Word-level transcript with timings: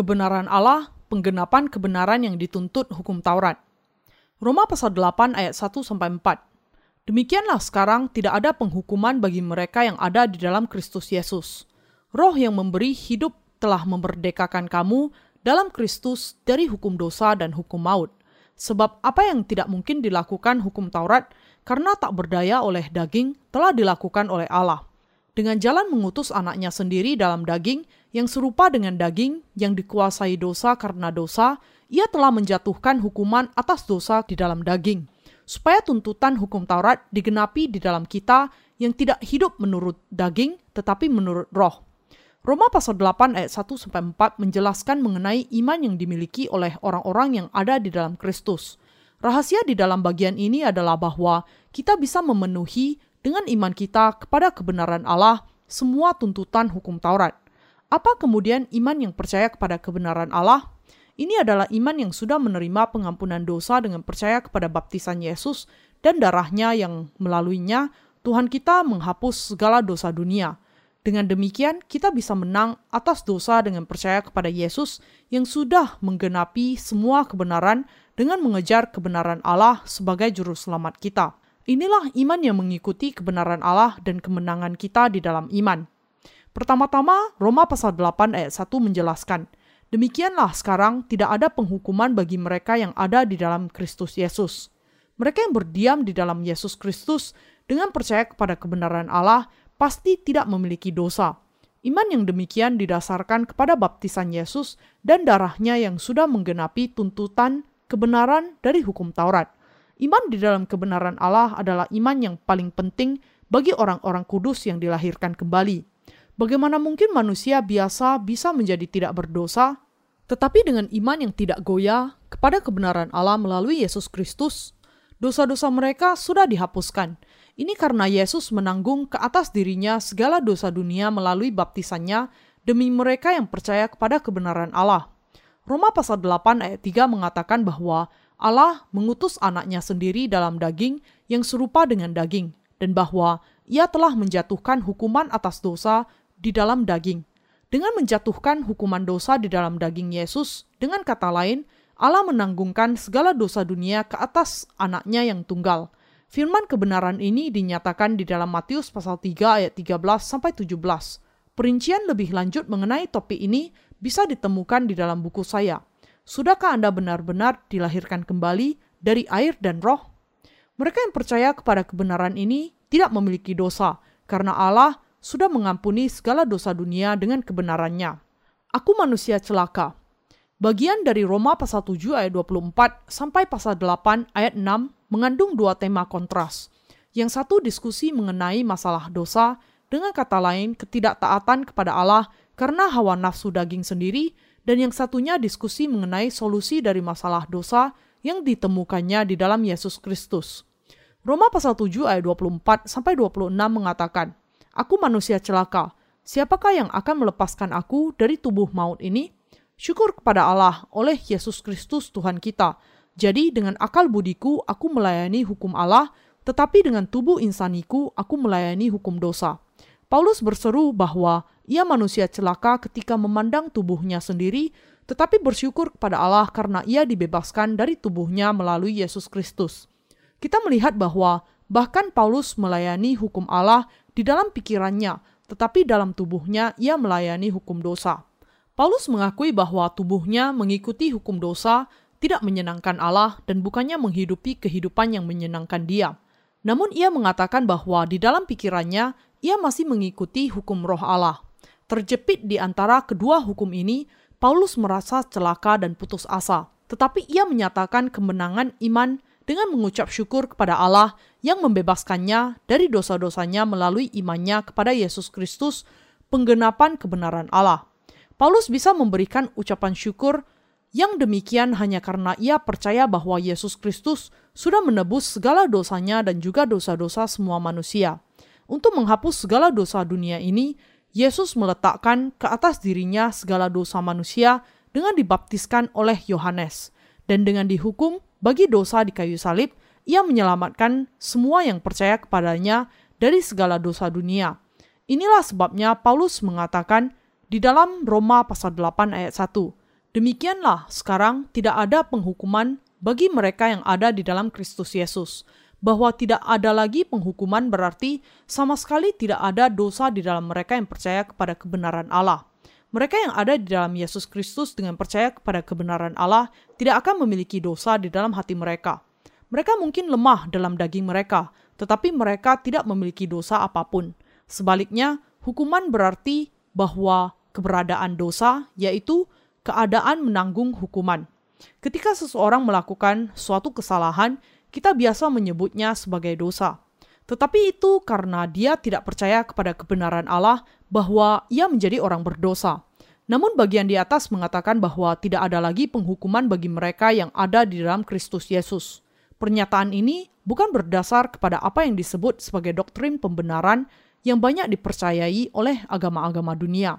kebenaran 0.00 0.48
Allah, 0.48 0.88
penggenapan 1.12 1.68
kebenaran 1.68 2.24
yang 2.24 2.40
dituntut 2.40 2.88
hukum 2.88 3.20
Taurat. 3.20 3.60
Roma 4.40 4.64
pasal 4.64 4.96
8 4.96 5.36
ayat 5.36 5.52
1 5.52 5.84
sampai 5.84 6.16
4. 6.16 6.40
Demikianlah 7.04 7.60
sekarang 7.60 8.08
tidak 8.08 8.40
ada 8.40 8.56
penghukuman 8.56 9.20
bagi 9.20 9.44
mereka 9.44 9.84
yang 9.84 10.00
ada 10.00 10.24
di 10.24 10.40
dalam 10.40 10.64
Kristus 10.64 11.12
Yesus. 11.12 11.68
Roh 12.16 12.32
yang 12.32 12.56
memberi 12.56 12.96
hidup 12.96 13.36
telah 13.60 13.84
memerdekakan 13.84 14.72
kamu 14.72 15.12
dalam 15.44 15.68
Kristus 15.68 16.40
dari 16.48 16.64
hukum 16.64 16.96
dosa 16.96 17.36
dan 17.36 17.52
hukum 17.52 17.84
maut. 17.84 18.08
Sebab 18.56 19.04
apa 19.04 19.28
yang 19.28 19.44
tidak 19.44 19.68
mungkin 19.68 20.00
dilakukan 20.00 20.64
hukum 20.64 20.88
Taurat 20.88 21.28
karena 21.68 21.92
tak 22.00 22.16
berdaya 22.16 22.64
oleh 22.64 22.88
daging 22.88 23.36
telah 23.52 23.76
dilakukan 23.76 24.32
oleh 24.32 24.48
Allah. 24.48 24.80
Dengan 25.36 25.60
jalan 25.60 25.92
mengutus 25.92 26.32
anaknya 26.32 26.72
sendiri 26.72 27.20
dalam 27.20 27.44
daging, 27.44 27.84
yang 28.10 28.26
serupa 28.26 28.70
dengan 28.70 28.98
daging 28.98 29.42
yang 29.54 29.78
dikuasai 29.78 30.34
dosa 30.38 30.74
karena 30.74 31.14
dosa, 31.14 31.62
ia 31.90 32.06
telah 32.10 32.30
menjatuhkan 32.30 33.02
hukuman 33.02 33.50
atas 33.58 33.86
dosa 33.86 34.22
di 34.26 34.38
dalam 34.38 34.62
daging, 34.62 35.06
supaya 35.46 35.82
tuntutan 35.82 36.38
hukum 36.38 36.66
Taurat 36.66 37.02
digenapi 37.10 37.66
di 37.66 37.82
dalam 37.82 38.06
kita 38.06 38.50
yang 38.78 38.94
tidak 38.94 39.18
hidup 39.22 39.58
menurut 39.58 39.98
daging, 40.10 40.58
tetapi 40.74 41.10
menurut 41.10 41.50
roh. 41.50 41.82
Roma 42.40 42.72
pasal 42.72 42.96
8 42.96 43.36
ayat 43.36 43.52
1 43.52 43.68
sampai 43.76 44.00
4 44.16 44.40
menjelaskan 44.40 45.04
mengenai 45.04 45.44
iman 45.60 45.78
yang 45.84 46.00
dimiliki 46.00 46.48
oleh 46.48 46.72
orang-orang 46.80 47.36
yang 47.36 47.46
ada 47.52 47.76
di 47.76 47.92
dalam 47.92 48.16
Kristus. 48.16 48.80
Rahasia 49.20 49.60
di 49.68 49.76
dalam 49.76 50.00
bagian 50.00 50.40
ini 50.40 50.64
adalah 50.64 50.96
bahwa 50.96 51.44
kita 51.68 52.00
bisa 52.00 52.24
memenuhi 52.24 52.96
dengan 53.20 53.44
iman 53.44 53.76
kita 53.76 54.16
kepada 54.16 54.48
kebenaran 54.48 55.04
Allah 55.04 55.44
semua 55.68 56.16
tuntutan 56.16 56.72
hukum 56.72 56.96
Taurat. 56.96 57.36
Apa 57.90 58.14
kemudian 58.22 58.70
iman 58.70 58.96
yang 59.02 59.10
percaya 59.10 59.50
kepada 59.50 59.82
kebenaran 59.82 60.30
Allah? 60.30 60.70
Ini 61.18 61.42
adalah 61.42 61.66
iman 61.74 61.96
yang 61.98 62.12
sudah 62.14 62.38
menerima 62.38 62.94
pengampunan 62.94 63.42
dosa 63.42 63.82
dengan 63.82 64.06
percaya 64.06 64.38
kepada 64.38 64.70
baptisan 64.70 65.18
Yesus 65.18 65.66
dan 65.98 66.22
darahnya 66.22 66.72
yang 66.72 67.10
melaluinya 67.18 67.90
Tuhan 68.22 68.46
kita 68.46 68.86
menghapus 68.86 69.52
segala 69.52 69.82
dosa 69.82 70.14
dunia. 70.14 70.56
Dengan 71.02 71.26
demikian, 71.26 71.82
kita 71.82 72.14
bisa 72.14 72.36
menang 72.36 72.78
atas 72.94 73.26
dosa 73.26 73.58
dengan 73.64 73.88
percaya 73.88 74.22
kepada 74.22 74.46
Yesus 74.46 75.02
yang 75.32 75.42
sudah 75.42 75.98
menggenapi 75.98 76.78
semua 76.78 77.26
kebenaran 77.26 77.90
dengan 78.14 78.38
mengejar 78.38 78.92
kebenaran 78.94 79.42
Allah 79.42 79.82
sebagai 79.88 80.28
juru 80.30 80.52
selamat 80.52 81.00
kita. 81.00 81.34
Inilah 81.66 82.12
iman 82.12 82.40
yang 82.44 82.60
mengikuti 82.60 83.16
kebenaran 83.16 83.64
Allah 83.64 83.96
dan 84.04 84.20
kemenangan 84.20 84.76
kita 84.76 85.08
di 85.08 85.18
dalam 85.24 85.48
iman. 85.50 85.88
Pertama-tama, 86.50 87.34
Roma 87.38 87.66
pasal 87.70 87.94
8 87.94 88.34
ayat 88.34 88.50
1 88.50 88.66
menjelaskan, 88.82 89.46
Demikianlah 89.90 90.54
sekarang 90.54 91.02
tidak 91.10 91.34
ada 91.34 91.50
penghukuman 91.50 92.14
bagi 92.14 92.38
mereka 92.38 92.78
yang 92.78 92.94
ada 92.94 93.26
di 93.26 93.34
dalam 93.34 93.66
Kristus 93.66 94.14
Yesus. 94.14 94.70
Mereka 95.18 95.50
yang 95.50 95.52
berdiam 95.54 95.98
di 96.06 96.14
dalam 96.14 96.46
Yesus 96.46 96.78
Kristus 96.78 97.34
dengan 97.66 97.90
percaya 97.90 98.22
kepada 98.22 98.54
kebenaran 98.54 99.10
Allah 99.10 99.50
pasti 99.74 100.14
tidak 100.14 100.46
memiliki 100.46 100.94
dosa. 100.94 101.42
Iman 101.82 102.06
yang 102.06 102.22
demikian 102.22 102.78
didasarkan 102.78 103.50
kepada 103.50 103.74
baptisan 103.74 104.30
Yesus 104.30 104.78
dan 105.02 105.26
darahnya 105.26 105.74
yang 105.74 105.98
sudah 105.98 106.30
menggenapi 106.30 106.94
tuntutan 106.94 107.66
kebenaran 107.90 108.54
dari 108.62 108.86
hukum 108.86 109.10
Taurat. 109.10 109.50
Iman 109.98 110.30
di 110.30 110.38
dalam 110.38 110.70
kebenaran 110.70 111.18
Allah 111.18 111.58
adalah 111.58 111.90
iman 111.90 112.16
yang 112.22 112.34
paling 112.38 112.70
penting 112.70 113.18
bagi 113.50 113.74
orang-orang 113.74 114.22
kudus 114.22 114.70
yang 114.70 114.78
dilahirkan 114.78 115.34
kembali. 115.34 115.89
Bagaimana 116.40 116.80
mungkin 116.80 117.12
manusia 117.12 117.60
biasa 117.60 118.16
bisa 118.24 118.56
menjadi 118.56 118.88
tidak 118.88 119.12
berdosa, 119.12 119.76
tetapi 120.24 120.64
dengan 120.64 120.88
iman 120.88 121.28
yang 121.28 121.36
tidak 121.36 121.60
goyah 121.60 122.16
kepada 122.32 122.64
kebenaran 122.64 123.12
Allah 123.12 123.36
melalui 123.36 123.84
Yesus 123.84 124.08
Kristus, 124.08 124.72
dosa-dosa 125.20 125.68
mereka 125.68 126.16
sudah 126.16 126.48
dihapuskan. 126.48 127.20
Ini 127.60 127.76
karena 127.76 128.08
Yesus 128.08 128.56
menanggung 128.56 129.04
ke 129.04 129.20
atas 129.20 129.52
dirinya 129.52 130.00
segala 130.00 130.40
dosa 130.40 130.72
dunia 130.72 131.12
melalui 131.12 131.52
baptisannya 131.52 132.32
demi 132.64 132.88
mereka 132.88 133.36
yang 133.36 133.44
percaya 133.44 133.84
kepada 133.84 134.16
kebenaran 134.24 134.72
Allah. 134.72 135.12
Roma 135.68 135.92
pasal 135.92 136.24
8 136.24 136.64
ayat 136.64 136.80
3 136.80 137.04
mengatakan 137.04 137.68
bahwa 137.68 138.08
Allah 138.40 138.88
mengutus 138.96 139.36
anaknya 139.44 139.84
sendiri 139.84 140.24
dalam 140.24 140.56
daging 140.56 141.04
yang 141.28 141.44
serupa 141.44 141.84
dengan 141.84 142.16
daging, 142.16 142.56
dan 142.80 142.96
bahwa 142.96 143.44
ia 143.68 143.84
telah 143.92 144.16
menjatuhkan 144.16 144.80
hukuman 144.88 145.28
atas 145.28 145.60
dosa 145.60 146.08
di 146.40 146.50
dalam 146.50 146.88
daging. 146.88 147.22
Dengan 147.70 147.94
menjatuhkan 147.94 148.66
hukuman 148.66 149.06
dosa 149.06 149.38
di 149.38 149.46
dalam 149.46 149.78
daging 149.78 150.16
Yesus, 150.16 150.66
dengan 150.82 151.06
kata 151.06 151.30
lain, 151.30 151.62
Allah 151.94 152.24
menanggungkan 152.26 152.96
segala 152.96 153.36
dosa 153.36 153.62
dunia 153.62 154.08
ke 154.08 154.16
atas 154.16 154.66
anaknya 154.80 155.22
yang 155.22 155.46
tunggal. 155.46 155.92
Firman 156.26 156.64
kebenaran 156.66 157.20
ini 157.20 157.52
dinyatakan 157.52 158.16
di 158.16 158.24
dalam 158.24 158.50
Matius 158.50 158.88
pasal 158.88 159.20
3 159.20 159.60
ayat 159.62 159.72
13 159.76 160.00
sampai 160.18 160.50
17. 160.56 160.74
Perincian 161.54 162.08
lebih 162.08 162.32
lanjut 162.32 162.66
mengenai 162.66 163.06
topik 163.06 163.36
ini 163.36 163.70
bisa 164.00 164.24
ditemukan 164.24 164.88
di 164.88 164.96
dalam 164.96 165.20
buku 165.20 165.44
saya. 165.44 165.84
Sudahkah 166.24 166.72
Anda 166.72 166.88
benar-benar 166.88 167.68
dilahirkan 167.68 168.24
kembali 168.24 168.80
dari 168.96 169.28
air 169.28 169.58
dan 169.60 169.84
roh? 169.84 170.10
Mereka 170.80 170.96
yang 171.04 171.12
percaya 171.12 171.52
kepada 171.52 171.84
kebenaran 171.84 172.40
ini 172.40 172.72
tidak 172.88 173.12
memiliki 173.12 173.52
dosa, 173.52 174.00
karena 174.24 174.56
Allah 174.56 174.96
sudah 175.20 175.52
mengampuni 175.52 176.08
segala 176.08 176.48
dosa 176.48 176.72
dunia 176.72 177.14
dengan 177.14 177.44
kebenarannya. 177.44 178.16
Aku 178.72 178.96
manusia 178.96 179.36
celaka. 179.38 179.94
Bagian 180.60 181.04
dari 181.04 181.24
Roma 181.24 181.56
pasal 181.56 181.80
7 181.84 182.16
ayat 182.16 182.36
24 182.36 183.08
sampai 183.08 183.48
pasal 183.48 183.80
8 183.80 184.32
ayat 184.36 184.52
6 184.56 184.64
mengandung 185.08 185.56
dua 185.56 185.76
tema 185.76 186.04
kontras. 186.04 186.68
Yang 187.16 187.40
satu 187.40 187.64
diskusi 187.64 188.12
mengenai 188.12 188.60
masalah 188.62 189.08
dosa, 189.08 189.56
dengan 189.90 190.14
kata 190.14 190.38
lain 190.38 190.78
ketidaktaatan 190.78 191.66
kepada 191.66 191.96
Allah 191.96 192.30
karena 192.54 192.86
hawa 192.92 193.18
nafsu 193.18 193.50
daging 193.50 193.82
sendiri, 193.82 194.32
dan 194.62 194.78
yang 194.78 194.94
satunya 194.94 195.40
diskusi 195.40 195.90
mengenai 195.90 196.30
solusi 196.30 196.78
dari 196.78 197.02
masalah 197.02 197.48
dosa 197.50 197.90
yang 198.22 198.44
ditemukannya 198.46 199.26
di 199.26 199.34
dalam 199.34 199.64
Yesus 199.66 199.98
Kristus. 199.98 200.62
Roma 201.26 201.50
pasal 201.52 201.76
7 201.76 202.06
ayat 202.06 202.22
24 202.24 202.86
sampai 202.86 203.12
26 203.18 203.50
mengatakan, 203.50 204.32
Aku 204.74 205.02
manusia 205.02 205.42
celaka. 205.42 205.90
Siapakah 206.22 206.72
yang 206.76 206.88
akan 206.94 207.26
melepaskan 207.26 207.74
aku 207.74 208.14
dari 208.14 208.38
tubuh 208.38 208.70
maut 208.70 209.02
ini? 209.02 209.34
Syukur 209.74 210.14
kepada 210.14 210.46
Allah 210.46 210.86
oleh 210.94 211.18
Yesus 211.18 211.58
Kristus 211.64 212.12
Tuhan 212.14 212.38
kita. 212.38 212.78
Jadi 213.18 213.50
dengan 213.50 213.74
akal 213.82 214.06
budiku 214.06 214.62
aku 214.62 214.92
melayani 214.92 215.42
hukum 215.42 215.74
Allah, 215.74 216.14
tetapi 216.46 216.86
dengan 216.86 217.08
tubuh 217.08 217.42
insaniku 217.42 218.14
aku 218.14 218.38
melayani 218.38 218.92
hukum 218.92 219.18
dosa. 219.18 219.58
Paulus 220.10 220.42
berseru 220.42 220.90
bahwa 220.90 221.46
ia 221.70 221.86
manusia 221.86 222.26
celaka 222.26 222.82
ketika 222.86 223.14
memandang 223.14 223.70
tubuhnya 223.70 224.18
sendiri, 224.18 224.74
tetapi 225.10 225.42
bersyukur 225.42 225.94
kepada 225.94 226.18
Allah 226.18 226.46
karena 226.50 226.82
ia 226.86 227.02
dibebaskan 227.02 227.74
dari 227.74 227.98
tubuhnya 227.98 228.54
melalui 228.54 229.02
Yesus 229.02 229.26
Kristus. 229.26 229.90
Kita 230.38 230.62
melihat 230.66 230.94
bahwa 230.94 231.42
bahkan 231.70 232.10
Paulus 232.10 232.58
melayani 232.58 233.14
hukum 233.14 233.46
Allah 233.46 233.86
di 234.14 234.22
dalam 234.26 234.50
pikirannya, 234.50 235.18
tetapi 235.50 235.82
dalam 235.82 236.14
tubuhnya 236.14 236.74
ia 236.78 236.94
melayani 236.94 237.50
hukum 237.50 237.82
dosa. 237.82 238.22
Paulus 238.78 239.10
mengakui 239.10 239.52
bahwa 239.52 239.90
tubuhnya 239.92 240.54
mengikuti 240.54 241.12
hukum 241.12 241.36
dosa 241.36 241.90
tidak 242.20 242.44
menyenangkan 242.44 243.00
Allah 243.00 243.40
dan 243.44 243.60
bukannya 243.60 243.96
menghidupi 243.96 244.56
kehidupan 244.60 245.16
yang 245.16 245.24
menyenangkan 245.26 245.84
dia. 245.84 246.16
Namun 246.60 246.92
ia 246.92 247.08
mengatakan 247.08 247.64
bahwa 247.64 248.04
di 248.04 248.20
dalam 248.20 248.44
pikirannya 248.44 249.16
ia 249.40 249.56
masih 249.56 249.88
mengikuti 249.88 250.52
hukum 250.52 250.84
roh 250.84 251.00
Allah. 251.00 251.40
Terjepit 251.88 252.44
di 252.46 252.60
antara 252.60 253.02
kedua 253.02 253.40
hukum 253.42 253.72
ini, 253.72 254.06
Paulus 254.38 254.76
merasa 254.76 255.24
celaka 255.26 255.80
dan 255.80 255.96
putus 255.96 256.28
asa. 256.28 256.68
Tetapi 256.88 257.26
ia 257.26 257.48
menyatakan 257.48 258.12
kemenangan 258.12 258.76
iman 258.80 259.18
dengan 259.50 259.74
mengucap 259.74 260.06
syukur 260.06 260.46
kepada 260.46 260.78
Allah 260.78 261.18
yang 261.42 261.58
membebaskannya 261.58 262.62
dari 262.70 262.86
dosa-dosanya 262.86 263.66
melalui 263.66 264.06
imannya 264.14 264.62
kepada 264.62 264.94
Yesus 264.94 265.26
Kristus, 265.26 265.82
penggenapan 266.30 266.94
kebenaran 266.94 267.50
Allah. 267.50 267.90
Paulus 268.38 268.70
bisa 268.70 268.94
memberikan 268.94 269.50
ucapan 269.58 269.98
syukur 269.98 270.46
yang 270.94 271.18
demikian 271.18 271.74
hanya 271.82 271.98
karena 271.98 272.38
ia 272.38 272.62
percaya 272.62 273.10
bahwa 273.10 273.42
Yesus 273.42 273.74
Kristus 273.74 274.30
sudah 274.54 274.86
menebus 274.86 275.26
segala 275.26 275.66
dosanya 275.66 276.22
dan 276.22 276.38
juga 276.38 276.62
dosa-dosa 276.62 277.26
semua 277.26 277.58
manusia. 277.58 278.22
Untuk 278.70 278.94
menghapus 278.94 279.50
segala 279.50 279.74
dosa 279.74 280.06
dunia 280.06 280.38
ini, 280.38 280.78
Yesus 281.10 281.58
meletakkan 281.58 282.30
ke 282.38 282.46
atas 282.46 282.78
dirinya 282.78 283.34
segala 283.34 283.66
dosa 283.66 283.98
manusia 283.98 284.62
dengan 284.94 285.18
dibaptiskan 285.18 285.90
oleh 285.90 286.22
Yohanes, 286.30 286.94
dan 287.26 287.42
dengan 287.42 287.66
dihukum 287.66 288.22
bagi 288.40 288.66
dosa 288.66 289.04
di 289.04 289.12
kayu 289.12 289.36
salib, 289.36 289.72
ia 290.08 290.24
menyelamatkan 290.24 291.06
semua 291.20 291.62
yang 291.62 291.78
percaya 291.78 292.16
kepadanya 292.16 292.88
dari 293.20 293.44
segala 293.44 293.76
dosa 293.76 294.08
dunia. 294.08 294.56
Inilah 295.06 295.44
sebabnya 295.44 295.94
Paulus 296.00 296.40
mengatakan 296.40 297.12
di 297.52 297.60
dalam 297.60 298.08
Roma 298.08 298.46
pasal 298.48 298.72
8 298.72 299.12
ayat 299.12 299.36
1, 299.36 299.52
Demikianlah 300.10 300.90
sekarang 300.90 301.46
tidak 301.54 301.78
ada 301.78 302.02
penghukuman 302.02 302.82
bagi 302.98 303.30
mereka 303.30 303.70
yang 303.70 303.82
ada 303.86 304.10
di 304.10 304.26
dalam 304.26 304.50
Kristus 304.50 304.98
Yesus. 304.98 305.46
Bahwa 305.80 306.12
tidak 306.12 306.44
ada 306.44 306.76
lagi 306.76 307.08
penghukuman 307.08 307.72
berarti 307.72 308.20
sama 308.44 308.76
sekali 308.76 309.16
tidak 309.16 309.40
ada 309.40 309.72
dosa 309.72 310.12
di 310.12 310.20
dalam 310.20 310.50
mereka 310.50 310.76
yang 310.76 310.84
percaya 310.84 311.24
kepada 311.24 311.56
kebenaran 311.56 312.10
Allah. 312.12 312.49
Mereka 312.90 313.14
yang 313.14 313.32
ada 313.38 313.54
di 313.54 313.70
dalam 313.70 313.94
Yesus 313.94 314.26
Kristus 314.26 314.74
dengan 314.74 314.98
percaya 314.98 315.30
kepada 315.30 315.62
kebenaran 315.62 316.10
Allah 316.18 316.50
tidak 316.74 317.06
akan 317.06 317.22
memiliki 317.22 317.62
dosa 317.62 317.94
di 317.94 318.10
dalam 318.10 318.34
hati 318.34 318.58
mereka. 318.58 318.98
Mereka 319.54 319.78
mungkin 319.78 320.10
lemah 320.10 320.50
dalam 320.50 320.74
daging 320.74 321.06
mereka, 321.06 321.54
tetapi 321.78 322.10
mereka 322.10 322.58
tidak 322.58 322.82
memiliki 322.86 323.30
dosa 323.30 323.62
apa 323.62 323.86
pun. 323.86 324.10
Sebaliknya, 324.50 325.22
hukuman 325.46 325.90
berarti 325.94 326.50
bahwa 326.74 327.34
keberadaan 327.54 328.18
dosa, 328.18 328.66
yaitu 328.74 329.26
keadaan 329.62 330.26
menanggung 330.26 330.74
hukuman. 330.74 331.30
Ketika 331.78 332.18
seseorang 332.18 332.66
melakukan 332.66 333.30
suatu 333.38 333.70
kesalahan, 333.70 334.42
kita 334.74 334.94
biasa 334.98 335.30
menyebutnya 335.30 335.94
sebagai 335.94 336.34
dosa. 336.38 336.82
Tetapi 337.30 337.78
itu 337.78 338.02
karena 338.02 338.42
dia 338.50 338.74
tidak 338.74 339.06
percaya 339.06 339.46
kepada 339.46 339.78
kebenaran 339.78 340.26
Allah 340.26 340.66
bahwa 340.90 341.46
ia 341.48 341.70
menjadi 341.70 342.02
orang 342.02 342.26
berdosa. 342.26 342.82
Namun 343.30 343.54
bagian 343.54 343.86
di 343.86 343.94
atas 343.94 344.28
mengatakan 344.34 344.82
bahwa 344.82 345.14
tidak 345.14 345.46
ada 345.46 345.62
lagi 345.62 345.86
penghukuman 345.86 346.50
bagi 346.50 346.66
mereka 346.66 347.14
yang 347.14 347.30
ada 347.30 347.62
di 347.62 347.78
dalam 347.78 348.02
Kristus 348.02 348.50
Yesus. 348.50 349.06
Pernyataan 349.38 349.94
ini 349.94 350.26
bukan 350.42 350.74
berdasar 350.74 351.30
kepada 351.30 351.62
apa 351.62 351.86
yang 351.86 351.94
disebut 351.94 352.42
sebagai 352.42 352.74
doktrin 352.74 353.22
pembenaran 353.22 353.86
yang 354.26 354.42
banyak 354.42 354.66
dipercayai 354.74 355.54
oleh 355.54 355.86
agama-agama 355.86 356.58
dunia. 356.58 356.98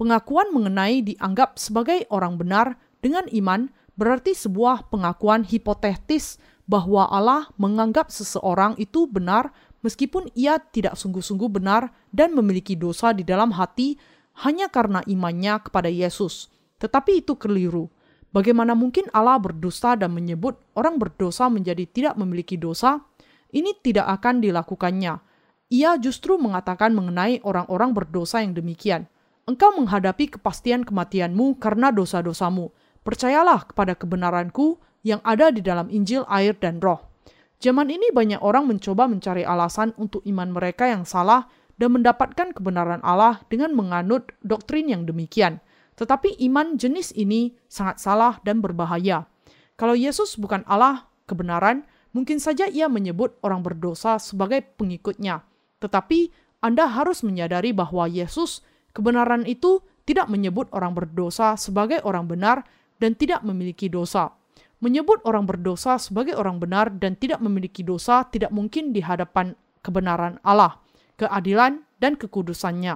Pengakuan 0.00 0.50
mengenai 0.56 1.04
dianggap 1.04 1.60
sebagai 1.60 2.08
orang 2.08 2.40
benar 2.40 2.80
dengan 3.04 3.28
iman 3.28 3.68
berarti 3.98 4.32
sebuah 4.32 4.88
pengakuan 4.88 5.44
hipotetis 5.44 6.40
bahwa 6.68 7.08
Allah 7.08 7.50
menganggap 7.60 8.12
seseorang 8.12 8.78
itu 8.78 9.04
benar 9.04 9.50
meskipun 9.84 10.30
ia 10.38 10.58
tidak 10.58 10.98
sungguh-sungguh 10.98 11.50
benar 11.50 11.90
dan 12.10 12.34
memiliki 12.34 12.74
dosa 12.74 13.14
di 13.14 13.22
dalam 13.22 13.54
hati 13.54 13.98
hanya 14.44 14.70
karena 14.70 15.02
imannya 15.06 15.64
kepada 15.64 15.90
Yesus. 15.90 16.50
Tetapi 16.78 17.26
itu 17.26 17.34
keliru. 17.34 17.90
Bagaimana 18.28 18.76
mungkin 18.76 19.08
Allah 19.10 19.40
berdusta 19.40 19.96
dan 19.96 20.12
menyebut 20.12 20.60
orang 20.76 21.00
berdosa 21.00 21.48
menjadi 21.48 21.88
tidak 21.88 22.14
memiliki 22.20 22.60
dosa? 22.60 23.02
Ini 23.48 23.80
tidak 23.80 24.06
akan 24.20 24.44
dilakukannya. 24.44 25.14
Ia 25.72 25.96
justru 25.96 26.36
mengatakan 26.36 26.92
mengenai 26.92 27.40
orang-orang 27.40 27.96
berdosa 27.96 28.44
yang 28.44 28.52
demikian. 28.52 29.08
Engkau 29.48 29.72
menghadapi 29.80 30.36
kepastian 30.36 30.84
kematianmu 30.84 31.56
karena 31.56 31.88
dosa-dosamu 31.88 32.68
Percayalah 33.08 33.64
kepada 33.64 33.96
kebenaranku 33.96 34.76
yang 35.00 35.24
ada 35.24 35.48
di 35.48 35.64
dalam 35.64 35.88
Injil, 35.88 36.28
air, 36.28 36.52
dan 36.60 36.76
roh. 36.76 37.07
Zaman 37.58 37.90
ini 37.90 38.14
banyak 38.14 38.38
orang 38.38 38.70
mencoba 38.70 39.10
mencari 39.10 39.42
alasan 39.42 39.90
untuk 39.98 40.22
iman 40.22 40.54
mereka 40.54 40.86
yang 40.86 41.02
salah 41.02 41.50
dan 41.74 41.90
mendapatkan 41.90 42.54
kebenaran 42.54 43.02
Allah 43.02 43.42
dengan 43.50 43.74
menganut 43.74 44.30
doktrin 44.46 44.86
yang 44.86 45.02
demikian. 45.10 45.58
Tetapi 45.98 46.38
iman 46.46 46.78
jenis 46.78 47.10
ini 47.18 47.58
sangat 47.66 47.98
salah 47.98 48.38
dan 48.46 48.62
berbahaya. 48.62 49.26
Kalau 49.74 49.98
Yesus 49.98 50.38
bukan 50.38 50.62
Allah 50.70 51.10
kebenaran, 51.26 51.82
mungkin 52.14 52.38
saja 52.38 52.70
ia 52.70 52.86
menyebut 52.86 53.34
orang 53.42 53.66
berdosa 53.66 54.22
sebagai 54.22 54.62
pengikutnya. 54.78 55.42
Tetapi 55.82 56.30
Anda 56.62 56.86
harus 56.86 57.26
menyadari 57.26 57.74
bahwa 57.74 58.06
Yesus 58.06 58.62
kebenaran 58.94 59.42
itu 59.50 59.82
tidak 60.06 60.30
menyebut 60.30 60.70
orang 60.70 60.94
berdosa 60.94 61.58
sebagai 61.58 61.98
orang 62.06 62.30
benar 62.30 62.62
dan 63.02 63.18
tidak 63.18 63.42
memiliki 63.42 63.90
dosa. 63.90 64.37
Menyebut 64.78 65.18
orang 65.26 65.42
berdosa 65.42 65.98
sebagai 65.98 66.38
orang 66.38 66.62
benar 66.62 66.94
dan 66.94 67.18
tidak 67.18 67.42
memiliki 67.42 67.82
dosa 67.82 68.22
tidak 68.30 68.54
mungkin 68.54 68.94
di 68.94 69.02
hadapan 69.02 69.58
kebenaran 69.82 70.38
Allah, 70.46 70.78
keadilan, 71.18 71.82
dan 71.98 72.14
kekudusannya. 72.14 72.94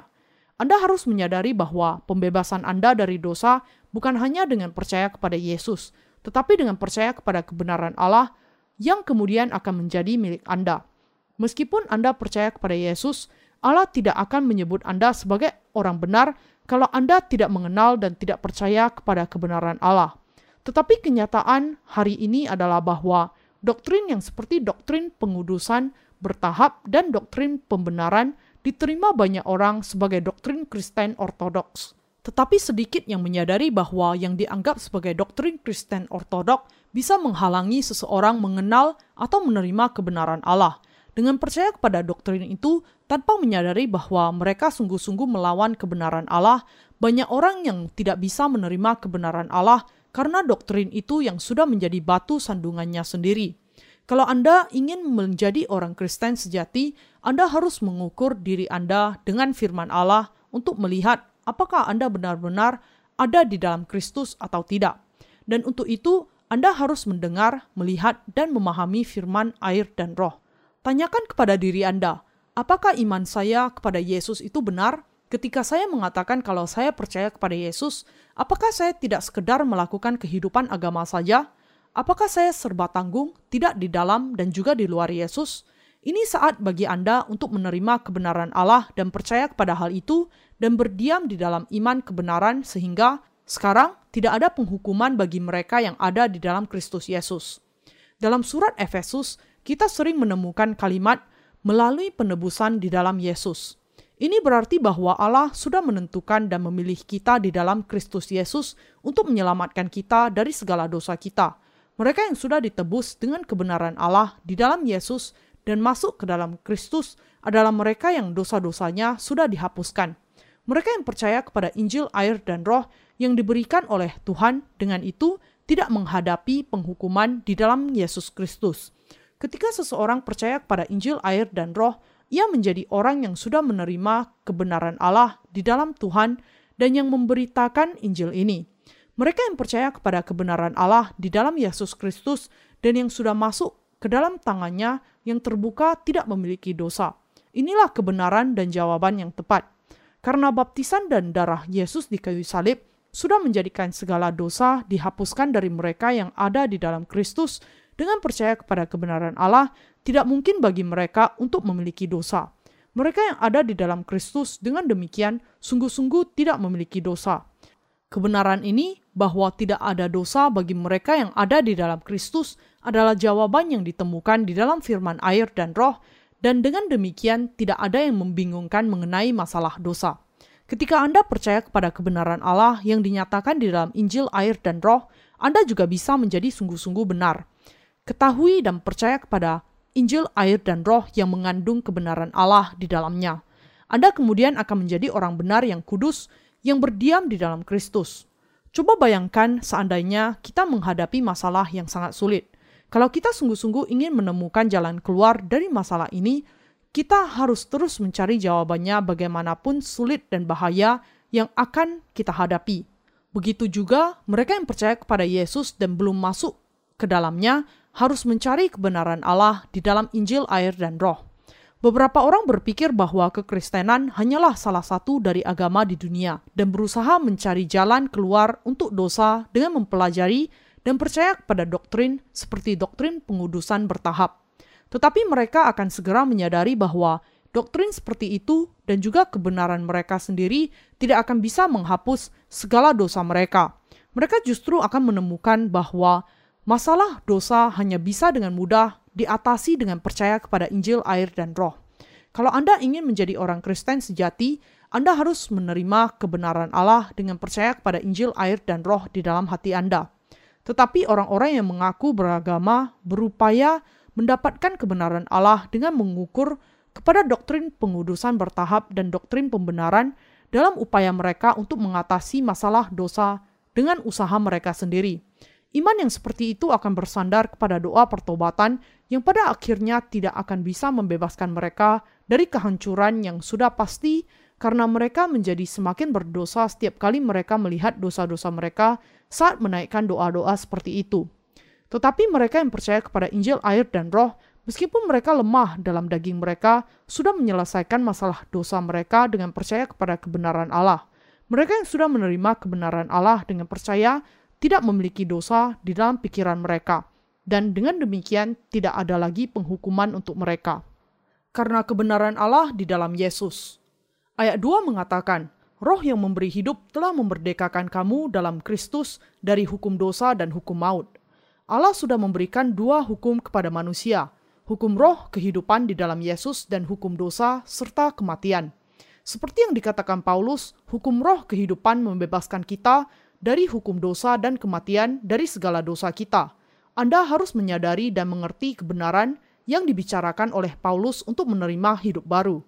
Anda 0.63 0.77
harus 0.79 1.11
menyadari 1.11 1.51
bahwa 1.51 2.07
pembebasan 2.07 2.63
Anda 2.63 2.95
dari 2.95 3.19
dosa 3.19 3.67
bukan 3.91 4.15
hanya 4.23 4.47
dengan 4.47 4.71
percaya 4.71 5.11
kepada 5.11 5.35
Yesus, 5.35 5.91
tetapi 6.23 6.55
dengan 6.55 6.79
percaya 6.79 7.11
kepada 7.11 7.43
kebenaran 7.43 7.99
Allah 7.99 8.31
yang 8.79 9.03
kemudian 9.03 9.51
akan 9.51 9.87
menjadi 9.87 10.15
milik 10.15 10.47
Anda. 10.47 10.87
Meskipun 11.43 11.91
Anda 11.91 12.15
percaya 12.15 12.55
kepada 12.55 12.79
Yesus, 12.79 13.27
Allah 13.59 13.91
tidak 13.91 14.15
akan 14.15 14.47
menyebut 14.47 14.87
Anda 14.87 15.11
sebagai 15.11 15.51
orang 15.75 15.99
benar 15.99 16.39
kalau 16.71 16.87
Anda 16.95 17.19
tidak 17.27 17.51
mengenal 17.51 17.99
dan 17.99 18.15
tidak 18.15 18.39
percaya 18.39 18.87
kepada 18.87 19.27
kebenaran 19.27 19.83
Allah. 19.83 20.22
Tetapi 20.63 21.03
kenyataan 21.03 21.79
hari 21.87 22.15
ini 22.19 22.47
adalah 22.47 22.79
bahwa 22.79 23.35
doktrin 23.63 24.11
yang 24.11 24.23
seperti 24.23 24.63
doktrin 24.63 25.11
pengudusan 25.15 25.91
bertahap 26.23 26.83
dan 26.87 27.11
doktrin 27.11 27.59
pembenaran 27.59 28.39
diterima 28.63 29.11
banyak 29.11 29.43
orang 29.43 29.83
sebagai 29.83 30.23
doktrin 30.23 30.67
Kristen 30.71 31.19
ortodoks. 31.19 31.99
Tetapi 32.23 32.55
sedikit 32.63 33.03
yang 33.11 33.27
menyadari 33.27 33.75
bahwa 33.75 34.15
yang 34.15 34.39
dianggap 34.39 34.79
sebagai 34.79 35.19
doktrin 35.19 35.59
Kristen 35.59 36.07
ortodoks 36.15 36.71
bisa 36.95 37.19
menghalangi 37.19 37.83
seseorang 37.83 38.39
mengenal 38.39 38.95
atau 39.19 39.43
menerima 39.43 39.91
kebenaran 39.91 40.43
Allah– 40.47 40.79
dengan 41.13 41.37
percaya 41.37 41.69
kepada 41.77 42.01
doktrin 42.01 42.41
itu 42.49 42.81
tanpa 43.05 43.37
menyadari 43.37 43.85
bahwa 43.85 44.33
mereka 44.33 44.73
sungguh-sungguh 44.73 45.29
melawan 45.29 45.77
kebenaran 45.77 46.25
Allah, 46.33 46.65
banyak 46.97 47.29
orang 47.29 47.69
yang 47.69 47.93
tidak 47.93 48.17
bisa 48.17 48.49
menerima 48.49 48.97
kebenaran 48.97 49.53
Allah 49.53 49.85
karena 50.13 50.45
doktrin 50.45 50.93
itu 50.93 51.25
yang 51.25 51.41
sudah 51.41 51.65
menjadi 51.65 51.99
batu 52.05 52.37
sandungannya 52.37 53.01
sendiri. 53.03 53.57
Kalau 54.05 54.29
Anda 54.29 54.69
ingin 54.71 55.09
menjadi 55.09 55.65
orang 55.73 55.97
Kristen 55.97 56.37
sejati, 56.37 56.93
Anda 57.25 57.49
harus 57.49 57.81
mengukur 57.81 58.37
diri 58.37 58.69
Anda 58.69 59.17
dengan 59.25 59.57
firman 59.57 59.89
Allah 59.89 60.31
untuk 60.53 60.77
melihat 60.77 61.25
apakah 61.49 61.89
Anda 61.89 62.13
benar-benar 62.13 62.85
ada 63.17 63.41
di 63.47 63.57
dalam 63.57 63.89
Kristus 63.89 64.37
atau 64.37 64.67
tidak. 64.67 65.01
Dan 65.49 65.65
untuk 65.65 65.89
itu, 65.89 66.29
Anda 66.53 66.77
harus 66.77 67.09
mendengar, 67.09 67.73
melihat, 67.73 68.21
dan 68.29 68.53
memahami 68.53 69.07
firman 69.07 69.57
air 69.65 69.89
dan 69.97 70.13
roh. 70.19 70.43
Tanyakan 70.85 71.25
kepada 71.31 71.57
diri 71.57 71.87
Anda, 71.87 72.21
apakah 72.59 72.99
iman 72.99 73.25
saya 73.25 73.71
kepada 73.73 74.03
Yesus 74.03 74.43
itu 74.43 74.61
benar? 74.61 75.07
Ketika 75.33 75.65
saya 75.65 75.89
mengatakan 75.89 76.45
kalau 76.45 76.69
saya 76.69 76.93
percaya 76.93 77.33
kepada 77.33 77.57
Yesus, 77.57 78.05
apakah 78.37 78.69
saya 78.69 78.93
tidak 78.93 79.25
sekedar 79.25 79.65
melakukan 79.65 80.21
kehidupan 80.21 80.69
agama 80.69 81.09
saja? 81.09 81.49
Apakah 81.97 82.29
saya 82.29 82.53
serba 82.53 82.93
tanggung, 82.93 83.33
tidak 83.49 83.81
di 83.81 83.89
dalam 83.89 84.37
dan 84.37 84.53
juga 84.53 84.77
di 84.77 84.85
luar 84.85 85.09
Yesus? 85.09 85.65
Ini 86.05 86.29
saat 86.29 86.61
bagi 86.61 86.85
Anda 86.85 87.25
untuk 87.33 87.57
menerima 87.57 88.05
kebenaran 88.05 88.53
Allah 88.53 88.93
dan 88.93 89.09
percaya 89.09 89.49
kepada 89.49 89.73
hal 89.73 89.89
itu 89.97 90.29
dan 90.61 90.77
berdiam 90.77 91.25
di 91.25 91.41
dalam 91.41 91.65
iman 91.65 92.05
kebenaran 92.05 92.61
sehingga 92.61 93.25
sekarang 93.49 93.97
tidak 94.13 94.37
ada 94.37 94.53
penghukuman 94.53 95.17
bagi 95.17 95.41
mereka 95.41 95.81
yang 95.81 95.97
ada 95.97 96.29
di 96.29 96.45
dalam 96.45 96.69
Kristus 96.69 97.09
Yesus. 97.09 97.65
Dalam 98.21 98.45
surat 98.45 98.77
Efesus, 98.77 99.41
kita 99.65 99.89
sering 99.89 100.21
menemukan 100.21 100.77
kalimat 100.77 101.25
melalui 101.65 102.13
penebusan 102.13 102.85
di 102.85 102.93
dalam 102.93 103.17
Yesus. 103.17 103.81
Ini 104.23 104.39
berarti 104.39 104.79
bahwa 104.79 105.19
Allah 105.19 105.51
sudah 105.51 105.83
menentukan 105.83 106.47
dan 106.47 106.63
memilih 106.63 106.95
kita 107.03 107.43
di 107.43 107.51
dalam 107.51 107.83
Kristus 107.83 108.31
Yesus 108.31 108.79
untuk 109.03 109.27
menyelamatkan 109.27 109.91
kita 109.91 110.31
dari 110.31 110.55
segala 110.55 110.87
dosa 110.87 111.19
kita. 111.19 111.59
Mereka 111.99 112.31
yang 112.31 112.39
sudah 112.39 112.63
ditebus 112.63 113.19
dengan 113.19 113.43
kebenaran 113.43 113.99
Allah 113.99 114.39
di 114.47 114.55
dalam 114.55 114.87
Yesus 114.87 115.35
dan 115.67 115.83
masuk 115.83 116.23
ke 116.23 116.25
dalam 116.31 116.55
Kristus 116.63 117.19
adalah 117.43 117.75
mereka 117.75 118.15
yang 118.15 118.31
dosa-dosanya 118.31 119.19
sudah 119.19 119.51
dihapuskan. 119.51 120.15
Mereka 120.71 120.95
yang 120.95 121.03
percaya 121.03 121.43
kepada 121.43 121.75
Injil, 121.75 122.07
air, 122.15 122.39
dan 122.39 122.63
Roh 122.63 122.87
yang 123.19 123.35
diberikan 123.35 123.83
oleh 123.91 124.15
Tuhan, 124.23 124.63
dengan 124.79 125.03
itu 125.03 125.43
tidak 125.67 125.91
menghadapi 125.91 126.71
penghukuman 126.71 127.43
di 127.43 127.59
dalam 127.59 127.91
Yesus 127.91 128.31
Kristus. 128.31 128.95
Ketika 129.43 129.75
seseorang 129.75 130.23
percaya 130.23 130.63
kepada 130.63 130.87
Injil, 130.87 131.19
air, 131.27 131.51
dan 131.51 131.75
Roh, 131.75 131.99
ia 132.33 132.49
menjadi 132.49 132.89
orang 132.89 133.29
yang 133.29 133.35
sudah 133.37 133.61
menerima 133.61 134.33
kebenaran 134.49 134.97
Allah 134.97 135.37
di 135.53 135.61
dalam 135.61 135.93
Tuhan 135.93 136.41
dan 136.81 136.97
yang 136.97 137.13
memberitakan 137.13 138.01
Injil 138.01 138.33
ini. 138.33 138.65
Mereka 139.21 139.53
yang 139.53 139.61
percaya 139.61 139.93
kepada 139.93 140.25
kebenaran 140.25 140.73
Allah 140.73 141.13
di 141.21 141.29
dalam 141.29 141.61
Yesus 141.61 141.93
Kristus 141.93 142.49
dan 142.81 142.97
yang 142.97 143.13
sudah 143.13 143.37
masuk 143.37 143.77
ke 144.01 144.09
dalam 144.09 144.41
tangannya 144.41 145.05
yang 145.29 145.45
terbuka 145.45 146.01
tidak 146.01 146.25
memiliki 146.25 146.73
dosa. 146.73 147.13
Inilah 147.53 147.93
kebenaran 147.93 148.57
dan 148.57 148.73
jawaban 148.73 149.21
yang 149.21 149.31
tepat. 149.37 149.69
Karena 150.25 150.49
baptisan 150.49 151.13
dan 151.13 151.37
darah 151.37 151.69
Yesus 151.69 152.09
di 152.09 152.17
kayu 152.17 152.41
salib 152.41 152.81
sudah 153.13 153.45
menjadikan 153.45 153.93
segala 153.93 154.33
dosa 154.33 154.81
dihapuskan 154.89 155.53
dari 155.53 155.69
mereka 155.69 156.17
yang 156.17 156.33
ada 156.33 156.65
di 156.65 156.81
dalam 156.81 157.05
Kristus 157.05 157.61
dengan 157.93 158.25
percaya 158.25 158.57
kepada 158.57 158.89
kebenaran 158.89 159.37
Allah, 159.37 159.69
tidak 160.03 160.27
mungkin 160.27 160.59
bagi 160.59 160.83
mereka 160.83 161.35
untuk 161.39 161.63
memiliki 161.67 162.11
dosa. 162.11 162.51
Mereka 162.93 163.21
yang 163.25 163.39
ada 163.41 163.65
di 163.65 163.73
dalam 163.73 164.05
Kristus 164.05 164.61
dengan 164.61 164.85
demikian 164.85 165.41
sungguh-sungguh 165.63 166.37
tidak 166.37 166.61
memiliki 166.61 167.01
dosa. 167.01 167.41
Kebenaran 168.13 168.61
ini 168.61 169.01
bahwa 169.17 169.49
tidak 169.57 169.81
ada 169.81 170.05
dosa 170.05 170.53
bagi 170.53 170.77
mereka 170.77 171.17
yang 171.17 171.33
ada 171.33 171.65
di 171.65 171.73
dalam 171.73 172.05
Kristus 172.05 172.61
adalah 172.85 173.17
jawaban 173.17 173.73
yang 173.73 173.81
ditemukan 173.81 174.45
di 174.45 174.53
dalam 174.53 174.85
firman 174.85 175.17
air 175.25 175.49
dan 175.57 175.73
roh, 175.73 175.97
dan 176.45 176.61
dengan 176.61 176.91
demikian 176.93 177.55
tidak 177.57 177.81
ada 177.81 178.05
yang 178.05 178.21
membingungkan 178.21 178.91
mengenai 178.93 179.33
masalah 179.33 179.81
dosa. 179.81 180.21
Ketika 180.69 181.01
Anda 181.01 181.25
percaya 181.25 181.65
kepada 181.65 181.89
kebenaran 181.89 182.45
Allah 182.45 182.85
yang 182.85 183.01
dinyatakan 183.01 183.57
di 183.57 183.73
dalam 183.73 183.89
Injil, 183.97 184.29
air, 184.37 184.61
dan 184.61 184.85
roh, 184.85 185.09
Anda 185.41 185.65
juga 185.65 185.89
bisa 185.89 186.21
menjadi 186.21 186.53
sungguh-sungguh 186.53 187.09
benar. 187.09 187.49
Ketahui 188.05 188.61
dan 188.61 188.85
percaya 188.85 189.17
kepada 189.23 189.65
Injil, 189.93 190.25
air, 190.33 190.57
dan 190.57 190.81
roh 190.83 191.05
yang 191.13 191.29
mengandung 191.29 191.85
kebenaran 191.85 192.33
Allah 192.33 192.73
di 192.81 192.89
dalamnya. 192.89 193.45
Anda 193.93 194.09
kemudian 194.09 194.57
akan 194.57 194.89
menjadi 194.89 195.13
orang 195.13 195.37
benar 195.37 195.61
yang 195.69 195.85
kudus 195.85 196.33
yang 196.65 196.81
berdiam 196.81 197.29
di 197.29 197.37
dalam 197.37 197.61
Kristus. 197.61 198.25
Coba 198.73 198.97
bayangkan 198.97 199.61
seandainya 199.61 200.41
kita 200.41 200.65
menghadapi 200.65 201.21
masalah 201.21 201.69
yang 201.69 201.85
sangat 201.85 202.17
sulit. 202.17 202.49
Kalau 202.89 203.13
kita 203.13 203.37
sungguh-sungguh 203.37 203.93
ingin 203.93 204.17
menemukan 204.17 204.65
jalan 204.73 204.97
keluar 205.05 205.45
dari 205.45 205.69
masalah 205.69 206.09
ini, 206.09 206.41
kita 206.93 207.29
harus 207.29 207.69
terus 207.69 208.01
mencari 208.01 208.41
jawabannya 208.41 209.01
bagaimanapun 209.05 209.85
sulit 209.85 210.25
dan 210.33 210.49
bahaya 210.49 211.05
yang 211.33 211.53
akan 211.53 212.01
kita 212.17 212.33
hadapi. 212.33 212.85
Begitu 213.33 213.69
juga 213.69 214.21
mereka 214.29 214.57
yang 214.57 214.69
percaya 214.69 214.97
kepada 214.97 215.25
Yesus 215.25 215.73
dan 215.77 215.97
belum 215.97 216.17
masuk 216.21 216.57
ke 217.01 217.09
dalamnya 217.09 217.65
harus 217.93 218.25
mencari 218.25 218.73
kebenaran 218.73 219.21
Allah 219.25 219.69
di 219.73 219.85
dalam 219.85 220.09
Injil, 220.17 220.49
air, 220.49 220.73
dan 220.77 220.97
Roh. 220.97 221.33
Beberapa 221.83 222.23
orang 222.23 222.47
berpikir 222.47 222.95
bahwa 222.95 223.27
kekristenan 223.35 224.15
hanyalah 224.15 224.55
salah 224.55 224.87
satu 224.87 225.19
dari 225.19 225.43
agama 225.43 225.83
di 225.83 225.99
dunia 225.99 226.39
dan 226.55 226.71
berusaha 226.71 227.19
mencari 227.19 227.67
jalan 227.67 228.07
keluar 228.07 228.63
untuk 228.63 228.95
dosa 228.95 229.51
dengan 229.51 229.83
mempelajari 229.83 230.47
dan 230.87 230.95
percaya 230.95 231.35
kepada 231.35 231.67
doktrin 231.67 232.23
seperti 232.31 232.79
doktrin 232.79 233.19
pengudusan 233.19 233.91
bertahap. 233.91 234.39
Tetapi 234.95 235.27
mereka 235.27 235.67
akan 235.75 235.91
segera 235.91 236.23
menyadari 236.23 236.79
bahwa 236.79 237.19
doktrin 237.51 237.91
seperti 237.91 238.31
itu 238.31 238.71
dan 238.87 239.03
juga 239.03 239.27
kebenaran 239.27 239.83
mereka 239.83 240.23
sendiri 240.23 240.71
tidak 241.03 241.27
akan 241.27 241.43
bisa 241.43 241.67
menghapus 241.67 242.31
segala 242.47 242.95
dosa 242.95 243.27
mereka. 243.27 243.75
Mereka 244.15 244.47
justru 244.47 244.79
akan 244.79 245.11
menemukan 245.11 245.67
bahwa 245.67 246.23
masalah 246.65 247.21
dosa 247.27 247.71
hanya 247.75 247.99
bisa 247.99 248.31
dengan 248.31 248.55
mudah 248.55 249.03
diatasi 249.13 249.77
dengan 249.77 250.01
percaya 250.01 250.41
kepada 250.41 250.69
Injil, 250.73 251.05
air, 251.05 251.29
dan 251.33 251.53
roh. 251.53 251.77
Kalau 252.33 252.49
Anda 252.49 252.81
ingin 252.81 253.05
menjadi 253.05 253.37
orang 253.37 253.61
Kristen 253.61 254.01
sejati, 254.01 254.57
Anda 254.89 255.13
harus 255.13 255.53
menerima 255.53 256.17
kebenaran 256.17 256.73
Allah 256.73 257.13
dengan 257.13 257.37
percaya 257.37 257.77
kepada 257.77 258.01
Injil, 258.01 258.33
air, 258.41 258.57
dan 258.65 258.81
roh 258.81 259.05
di 259.13 259.21
dalam 259.21 259.53
hati 259.53 259.77
Anda. 259.77 260.09
Tetapi 260.65 261.05
orang-orang 261.11 261.61
yang 261.61 261.69
mengaku 261.69 262.17
beragama 262.17 262.97
berupaya 263.05 263.85
mendapatkan 264.17 264.79
kebenaran 264.81 265.29
Allah 265.29 265.69
dengan 265.69 265.93
mengukur 265.97 266.57
kepada 266.93 267.25
doktrin 267.25 267.73
pengudusan 267.73 268.37
bertahap 268.37 268.93
dan 268.93 269.09
doktrin 269.09 269.49
pembenaran 269.49 270.13
dalam 270.53 270.77
upaya 270.77 271.09
mereka 271.11 271.57
untuk 271.57 271.81
mengatasi 271.81 272.45
masalah 272.45 272.93
dosa 272.93 273.41
dengan 273.73 274.01
usaha 274.05 274.37
mereka 274.37 274.77
sendiri. 274.77 275.25
Iman 275.73 275.97
yang 276.05 276.13
seperti 276.13 276.53
itu 276.53 276.69
akan 276.69 276.93
bersandar 276.93 277.49
kepada 277.49 277.81
doa 277.81 278.05
pertobatan 278.05 278.77
yang 279.09 279.25
pada 279.25 279.49
akhirnya 279.49 280.05
tidak 280.05 280.37
akan 280.37 280.61
bisa 280.61 280.93
membebaskan 280.93 281.57
mereka 281.57 282.05
dari 282.29 282.45
kehancuran 282.45 283.25
yang 283.25 283.41
sudah 283.41 283.73
pasti 283.73 284.29
karena 284.61 284.85
mereka 284.85 285.25
menjadi 285.25 285.65
semakin 285.65 286.13
berdosa 286.13 286.69
setiap 286.69 287.01
kali 287.01 287.25
mereka 287.25 287.57
melihat 287.57 287.97
dosa-dosa 287.97 288.53
mereka 288.53 289.01
saat 289.33 289.65
menaikkan 289.65 290.05
doa-doa 290.05 290.53
seperti 290.61 291.01
itu. 291.01 291.25
Tetapi 291.89 292.29
mereka 292.29 292.61
yang 292.61 292.73
percaya 292.73 293.01
kepada 293.01 293.33
Injil, 293.33 293.61
air, 293.65 293.89
dan 293.89 294.13
roh, 294.13 294.37
meskipun 294.69 295.09
mereka 295.09 295.33
lemah 295.37 295.81
dalam 295.81 296.09
daging 296.09 296.41
mereka, 296.41 296.85
sudah 297.09 297.33
menyelesaikan 297.37 298.01
masalah 298.01 298.45
dosa 298.49 298.77
mereka 298.81 299.25
dengan 299.29 299.53
percaya 299.53 299.89
kepada 299.89 300.21
kebenaran 300.21 300.69
Allah. 300.73 301.05
Mereka 301.53 301.85
yang 301.85 301.89
sudah 301.89 302.09
menerima 302.09 302.57
kebenaran 302.61 303.13
Allah 303.13 303.45
dengan 303.45 303.69
percaya 303.69 304.25
tidak 304.63 304.87
memiliki 304.87 305.27
dosa 305.27 305.75
di 305.83 305.91
dalam 305.91 306.23
pikiran 306.23 306.63
mereka, 306.63 307.03
dan 307.43 307.75
dengan 307.75 307.99
demikian 307.99 308.55
tidak 308.71 308.95
ada 308.95 309.19
lagi 309.19 309.51
penghukuman 309.51 310.15
untuk 310.15 310.39
mereka. 310.39 310.87
Karena 311.51 311.83
kebenaran 311.83 312.39
Allah 312.39 312.71
di 312.71 312.87
dalam 312.87 313.19
Yesus. 313.19 313.83
Ayat 314.39 314.63
2 314.63 314.87
mengatakan, 314.87 315.51
Roh 315.83 315.99
yang 315.99 316.23
memberi 316.23 316.47
hidup 316.47 316.95
telah 316.95 317.11
memerdekakan 317.11 317.91
kamu 317.91 318.31
dalam 318.31 318.63
Kristus 318.63 319.19
dari 319.43 319.67
hukum 319.67 319.99
dosa 319.99 320.31
dan 320.31 320.55
hukum 320.55 320.79
maut. 320.79 321.11
Allah 321.67 321.91
sudah 321.91 322.15
memberikan 322.15 322.71
dua 322.71 323.03
hukum 323.03 323.43
kepada 323.43 323.67
manusia, 323.67 324.31
hukum 324.71 324.95
roh 324.95 325.27
kehidupan 325.35 325.91
di 325.91 325.99
dalam 325.99 326.23
Yesus 326.23 326.71
dan 326.71 326.87
hukum 326.87 327.19
dosa 327.19 327.67
serta 327.67 328.15
kematian. 328.15 328.71
Seperti 329.27 329.67
yang 329.67 329.75
dikatakan 329.75 330.23
Paulus, 330.23 330.75
hukum 330.87 331.19
roh 331.19 331.47
kehidupan 331.51 332.03
membebaskan 332.03 332.63
kita 332.63 333.11
dari 333.43 333.67
hukum 333.67 333.99
dosa 333.99 334.39
dan 334.39 334.55
kematian 334.55 335.19
dari 335.21 335.51
segala 335.51 335.83
dosa 335.83 336.15
kita. 336.15 336.55
Anda 336.95 337.27
harus 337.27 337.53
menyadari 337.59 338.15
dan 338.15 338.31
mengerti 338.31 338.79
kebenaran 338.79 339.43
yang 339.67 339.83
dibicarakan 339.83 340.55
oleh 340.55 340.79
Paulus 340.79 341.27
untuk 341.27 341.51
menerima 341.51 341.99
hidup 342.01 342.23
baru. 342.23 342.63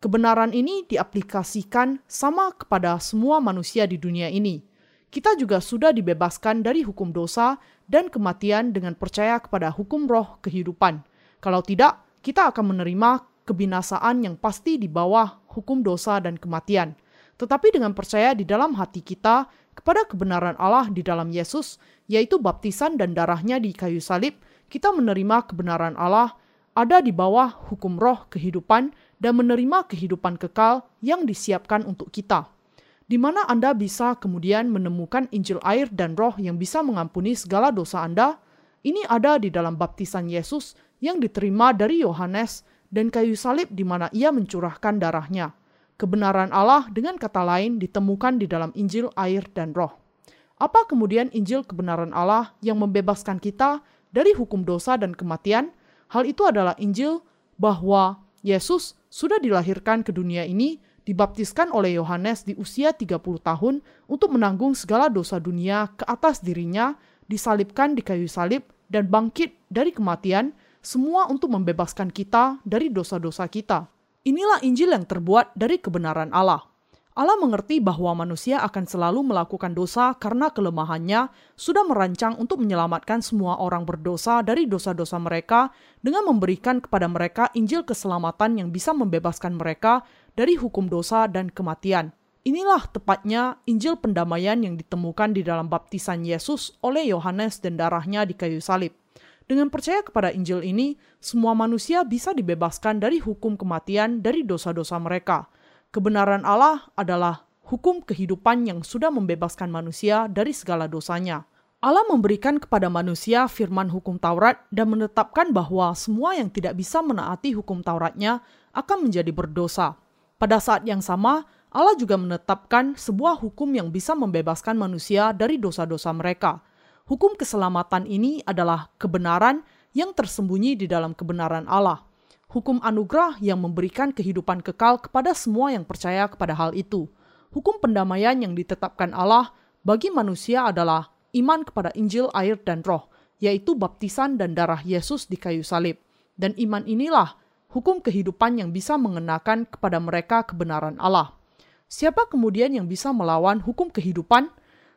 Kebenaran 0.00 0.52
ini 0.56 0.84
diaplikasikan 0.88 2.00
sama 2.08 2.52
kepada 2.56 2.96
semua 3.00 3.40
manusia 3.40 3.84
di 3.84 3.96
dunia 4.00 4.28
ini. 4.32 4.64
Kita 5.08 5.38
juga 5.38 5.62
sudah 5.62 5.94
dibebaskan 5.94 6.60
dari 6.60 6.82
hukum 6.82 7.14
dosa 7.14 7.56
dan 7.86 8.10
kematian 8.10 8.74
dengan 8.74 8.98
percaya 8.98 9.38
kepada 9.38 9.70
hukum 9.70 10.10
roh 10.10 10.42
kehidupan. 10.42 11.06
Kalau 11.38 11.62
tidak, 11.62 12.02
kita 12.20 12.50
akan 12.50 12.74
menerima 12.74 13.22
kebinasaan 13.44 14.24
yang 14.24 14.34
pasti 14.40 14.80
di 14.80 14.88
bawah 14.90 15.44
hukum 15.54 15.84
dosa 15.84 16.18
dan 16.18 16.40
kematian. 16.40 16.96
Tetapi 17.34 17.74
dengan 17.74 17.92
percaya 17.92 18.32
di 18.32 18.42
dalam 18.46 18.74
hati 18.74 19.02
kita 19.02 19.46
kepada 19.74 20.06
kebenaran 20.06 20.54
Allah 20.56 20.88
di 20.88 21.02
dalam 21.02 21.34
Yesus, 21.34 21.82
yaitu 22.06 22.38
baptisan 22.38 22.94
dan 22.94 23.12
darahnya 23.12 23.58
di 23.58 23.74
kayu 23.74 23.98
salib, 23.98 24.38
kita 24.70 24.94
menerima 24.94 25.50
kebenaran 25.50 25.98
Allah 25.98 26.38
ada 26.74 26.98
di 26.98 27.14
bawah 27.14 27.70
hukum 27.70 27.98
roh 27.98 28.26
kehidupan 28.30 28.90
dan 29.22 29.32
menerima 29.38 29.86
kehidupan 29.86 30.38
kekal 30.38 30.86
yang 31.02 31.22
disiapkan 31.26 31.86
untuk 31.86 32.10
kita. 32.10 32.50
Di 33.04 33.20
mana 33.20 33.44
Anda 33.46 33.76
bisa 33.76 34.16
kemudian 34.16 34.72
menemukan 34.72 35.28
Injil 35.30 35.60
air 35.62 35.86
dan 35.92 36.16
roh 36.16 36.34
yang 36.40 36.56
bisa 36.56 36.80
mengampuni 36.80 37.36
segala 37.36 37.70
dosa 37.70 38.02
Anda, 38.02 38.40
ini 38.82 39.04
ada 39.06 39.38
di 39.38 39.52
dalam 39.52 39.76
baptisan 39.76 40.26
Yesus 40.28 40.74
yang 41.04 41.20
diterima 41.20 41.76
dari 41.76 42.00
Yohanes 42.00 42.64
dan 42.88 43.12
kayu 43.12 43.36
salib 43.36 43.68
di 43.72 43.84
mana 43.84 44.08
ia 44.10 44.32
mencurahkan 44.32 44.98
darahnya. 44.98 45.52
Kebenaran 45.94 46.50
Allah 46.50 46.90
dengan 46.90 47.14
kata 47.14 47.46
lain 47.46 47.78
ditemukan 47.78 48.42
di 48.42 48.50
dalam 48.50 48.74
Injil, 48.74 49.14
air, 49.14 49.46
dan 49.54 49.70
roh. 49.70 49.94
Apa 50.58 50.86
kemudian 50.90 51.30
Injil 51.30 51.62
kebenaran 51.62 52.10
Allah 52.10 52.54
yang 52.62 52.82
membebaskan 52.82 53.38
kita 53.38 53.82
dari 54.10 54.34
hukum 54.34 54.66
dosa 54.66 54.98
dan 54.98 55.14
kematian? 55.14 55.70
Hal 56.10 56.26
itu 56.26 56.46
adalah 56.46 56.74
Injil 56.82 57.22
bahwa 57.58 58.22
Yesus 58.42 58.98
sudah 59.06 59.38
dilahirkan 59.38 60.02
ke 60.02 60.10
dunia 60.10 60.42
ini, 60.42 60.82
dibaptiskan 61.06 61.70
oleh 61.70 61.94
Yohanes 61.94 62.42
di 62.42 62.58
usia 62.58 62.90
30 62.90 63.20
tahun 63.38 63.78
untuk 64.10 64.34
menanggung 64.34 64.74
segala 64.74 65.06
dosa 65.06 65.38
dunia 65.38 65.94
ke 65.94 66.02
atas 66.10 66.42
dirinya, 66.42 66.98
disalibkan 67.30 67.94
di 67.94 68.02
kayu 68.02 68.26
salib, 68.26 68.66
dan 68.90 69.06
bangkit 69.06 69.54
dari 69.70 69.94
kematian, 69.94 70.52
semua 70.84 71.30
untuk 71.30 71.54
membebaskan 71.54 72.12
kita 72.12 72.60
dari 72.66 72.92
dosa-dosa 72.92 73.48
kita. 73.48 73.93
Inilah 74.24 74.64
Injil 74.64 74.88
yang 74.88 75.04
terbuat 75.04 75.52
dari 75.52 75.76
kebenaran 75.76 76.32
Allah. 76.32 76.64
Allah 77.12 77.36
mengerti 77.36 77.76
bahwa 77.76 78.24
manusia 78.24 78.56
akan 78.64 78.88
selalu 78.88 79.20
melakukan 79.20 79.76
dosa 79.76 80.16
karena 80.16 80.48
kelemahannya, 80.48 81.28
sudah 81.60 81.84
merancang 81.84 82.32
untuk 82.40 82.58
menyelamatkan 82.64 83.20
semua 83.20 83.60
orang 83.60 83.84
berdosa 83.84 84.40
dari 84.40 84.64
dosa-dosa 84.64 85.20
mereka 85.20 85.68
dengan 86.00 86.24
memberikan 86.24 86.80
kepada 86.80 87.04
mereka 87.04 87.52
Injil 87.52 87.84
keselamatan 87.84 88.64
yang 88.64 88.72
bisa 88.72 88.96
membebaskan 88.96 89.60
mereka 89.60 90.08
dari 90.32 90.56
hukum 90.56 90.88
dosa 90.88 91.28
dan 91.28 91.52
kematian. 91.52 92.16
Inilah 92.48 92.88
tepatnya 92.88 93.60
Injil 93.68 94.00
pendamaian 94.00 94.56
yang 94.56 94.80
ditemukan 94.80 95.36
di 95.36 95.44
dalam 95.44 95.68
baptisan 95.68 96.24
Yesus 96.24 96.80
oleh 96.80 97.12
Yohanes 97.12 97.60
dan 97.60 97.76
darahnya 97.76 98.24
di 98.24 98.32
kayu 98.32 98.64
salib. 98.64 99.03
Dengan 99.44 99.68
percaya 99.68 100.00
kepada 100.00 100.32
Injil 100.32 100.64
ini, 100.64 100.96
semua 101.20 101.52
manusia 101.52 102.00
bisa 102.00 102.32
dibebaskan 102.32 102.96
dari 102.96 103.20
hukum 103.20 103.60
kematian 103.60 104.24
dari 104.24 104.40
dosa-dosa 104.40 104.96
mereka. 104.96 105.52
Kebenaran 105.92 106.48
Allah 106.48 106.88
adalah 106.96 107.44
hukum 107.68 108.00
kehidupan 108.00 108.64
yang 108.64 108.80
sudah 108.80 109.12
membebaskan 109.12 109.68
manusia 109.68 110.32
dari 110.32 110.56
segala 110.56 110.88
dosanya. 110.88 111.44
Allah 111.84 112.08
memberikan 112.08 112.56
kepada 112.56 112.88
manusia 112.88 113.44
firman 113.44 113.92
hukum 113.92 114.16
Taurat 114.16 114.64
dan 114.72 114.88
menetapkan 114.88 115.52
bahwa 115.52 115.92
semua 115.92 116.32
yang 116.32 116.48
tidak 116.48 116.80
bisa 116.80 117.04
menaati 117.04 117.52
hukum 117.52 117.84
Tauratnya 117.84 118.40
akan 118.72 119.08
menjadi 119.08 119.28
berdosa. 119.28 120.00
Pada 120.40 120.56
saat 120.64 120.88
yang 120.88 121.04
sama, 121.04 121.44
Allah 121.68 121.92
juga 122.00 122.16
menetapkan 122.16 122.96
sebuah 122.96 123.36
hukum 123.36 123.68
yang 123.76 123.92
bisa 123.92 124.16
membebaskan 124.16 124.80
manusia 124.80 125.36
dari 125.36 125.60
dosa-dosa 125.60 126.08
mereka. 126.16 126.64
Hukum 127.04 127.36
keselamatan 127.36 128.08
ini 128.08 128.40
adalah 128.48 128.88
kebenaran 128.96 129.60
yang 129.92 130.16
tersembunyi 130.16 130.72
di 130.72 130.88
dalam 130.88 131.12
kebenaran 131.12 131.68
Allah. 131.68 132.00
Hukum 132.48 132.80
anugerah 132.80 133.36
yang 133.44 133.60
memberikan 133.60 134.08
kehidupan 134.08 134.64
kekal 134.64 134.96
kepada 134.96 135.36
semua 135.36 135.68
yang 135.68 135.84
percaya 135.84 136.24
kepada 136.32 136.56
hal 136.56 136.72
itu. 136.72 137.04
Hukum 137.52 137.76
pendamaian 137.76 138.32
yang 138.40 138.56
ditetapkan 138.56 139.12
Allah 139.12 139.52
bagi 139.84 140.08
manusia 140.08 140.72
adalah 140.72 141.12
iman 141.36 141.60
kepada 141.60 141.92
Injil, 141.92 142.32
air, 142.32 142.56
dan 142.56 142.80
roh, 142.80 143.12
yaitu 143.36 143.76
baptisan 143.76 144.40
dan 144.40 144.56
darah 144.56 144.80
Yesus 144.80 145.28
di 145.28 145.36
kayu 145.36 145.60
salib. 145.60 146.00
Dan 146.40 146.56
iman 146.56 146.88
inilah 146.88 147.36
hukum 147.68 148.00
kehidupan 148.00 148.64
yang 148.64 148.72
bisa 148.72 148.96
mengenakan 148.96 149.68
kepada 149.68 150.00
mereka 150.00 150.48
kebenaran 150.48 150.96
Allah. 150.96 151.36
Siapa 151.84 152.32
kemudian 152.32 152.72
yang 152.72 152.88
bisa 152.88 153.12
melawan 153.12 153.60
hukum 153.60 153.92
kehidupan? 153.92 154.48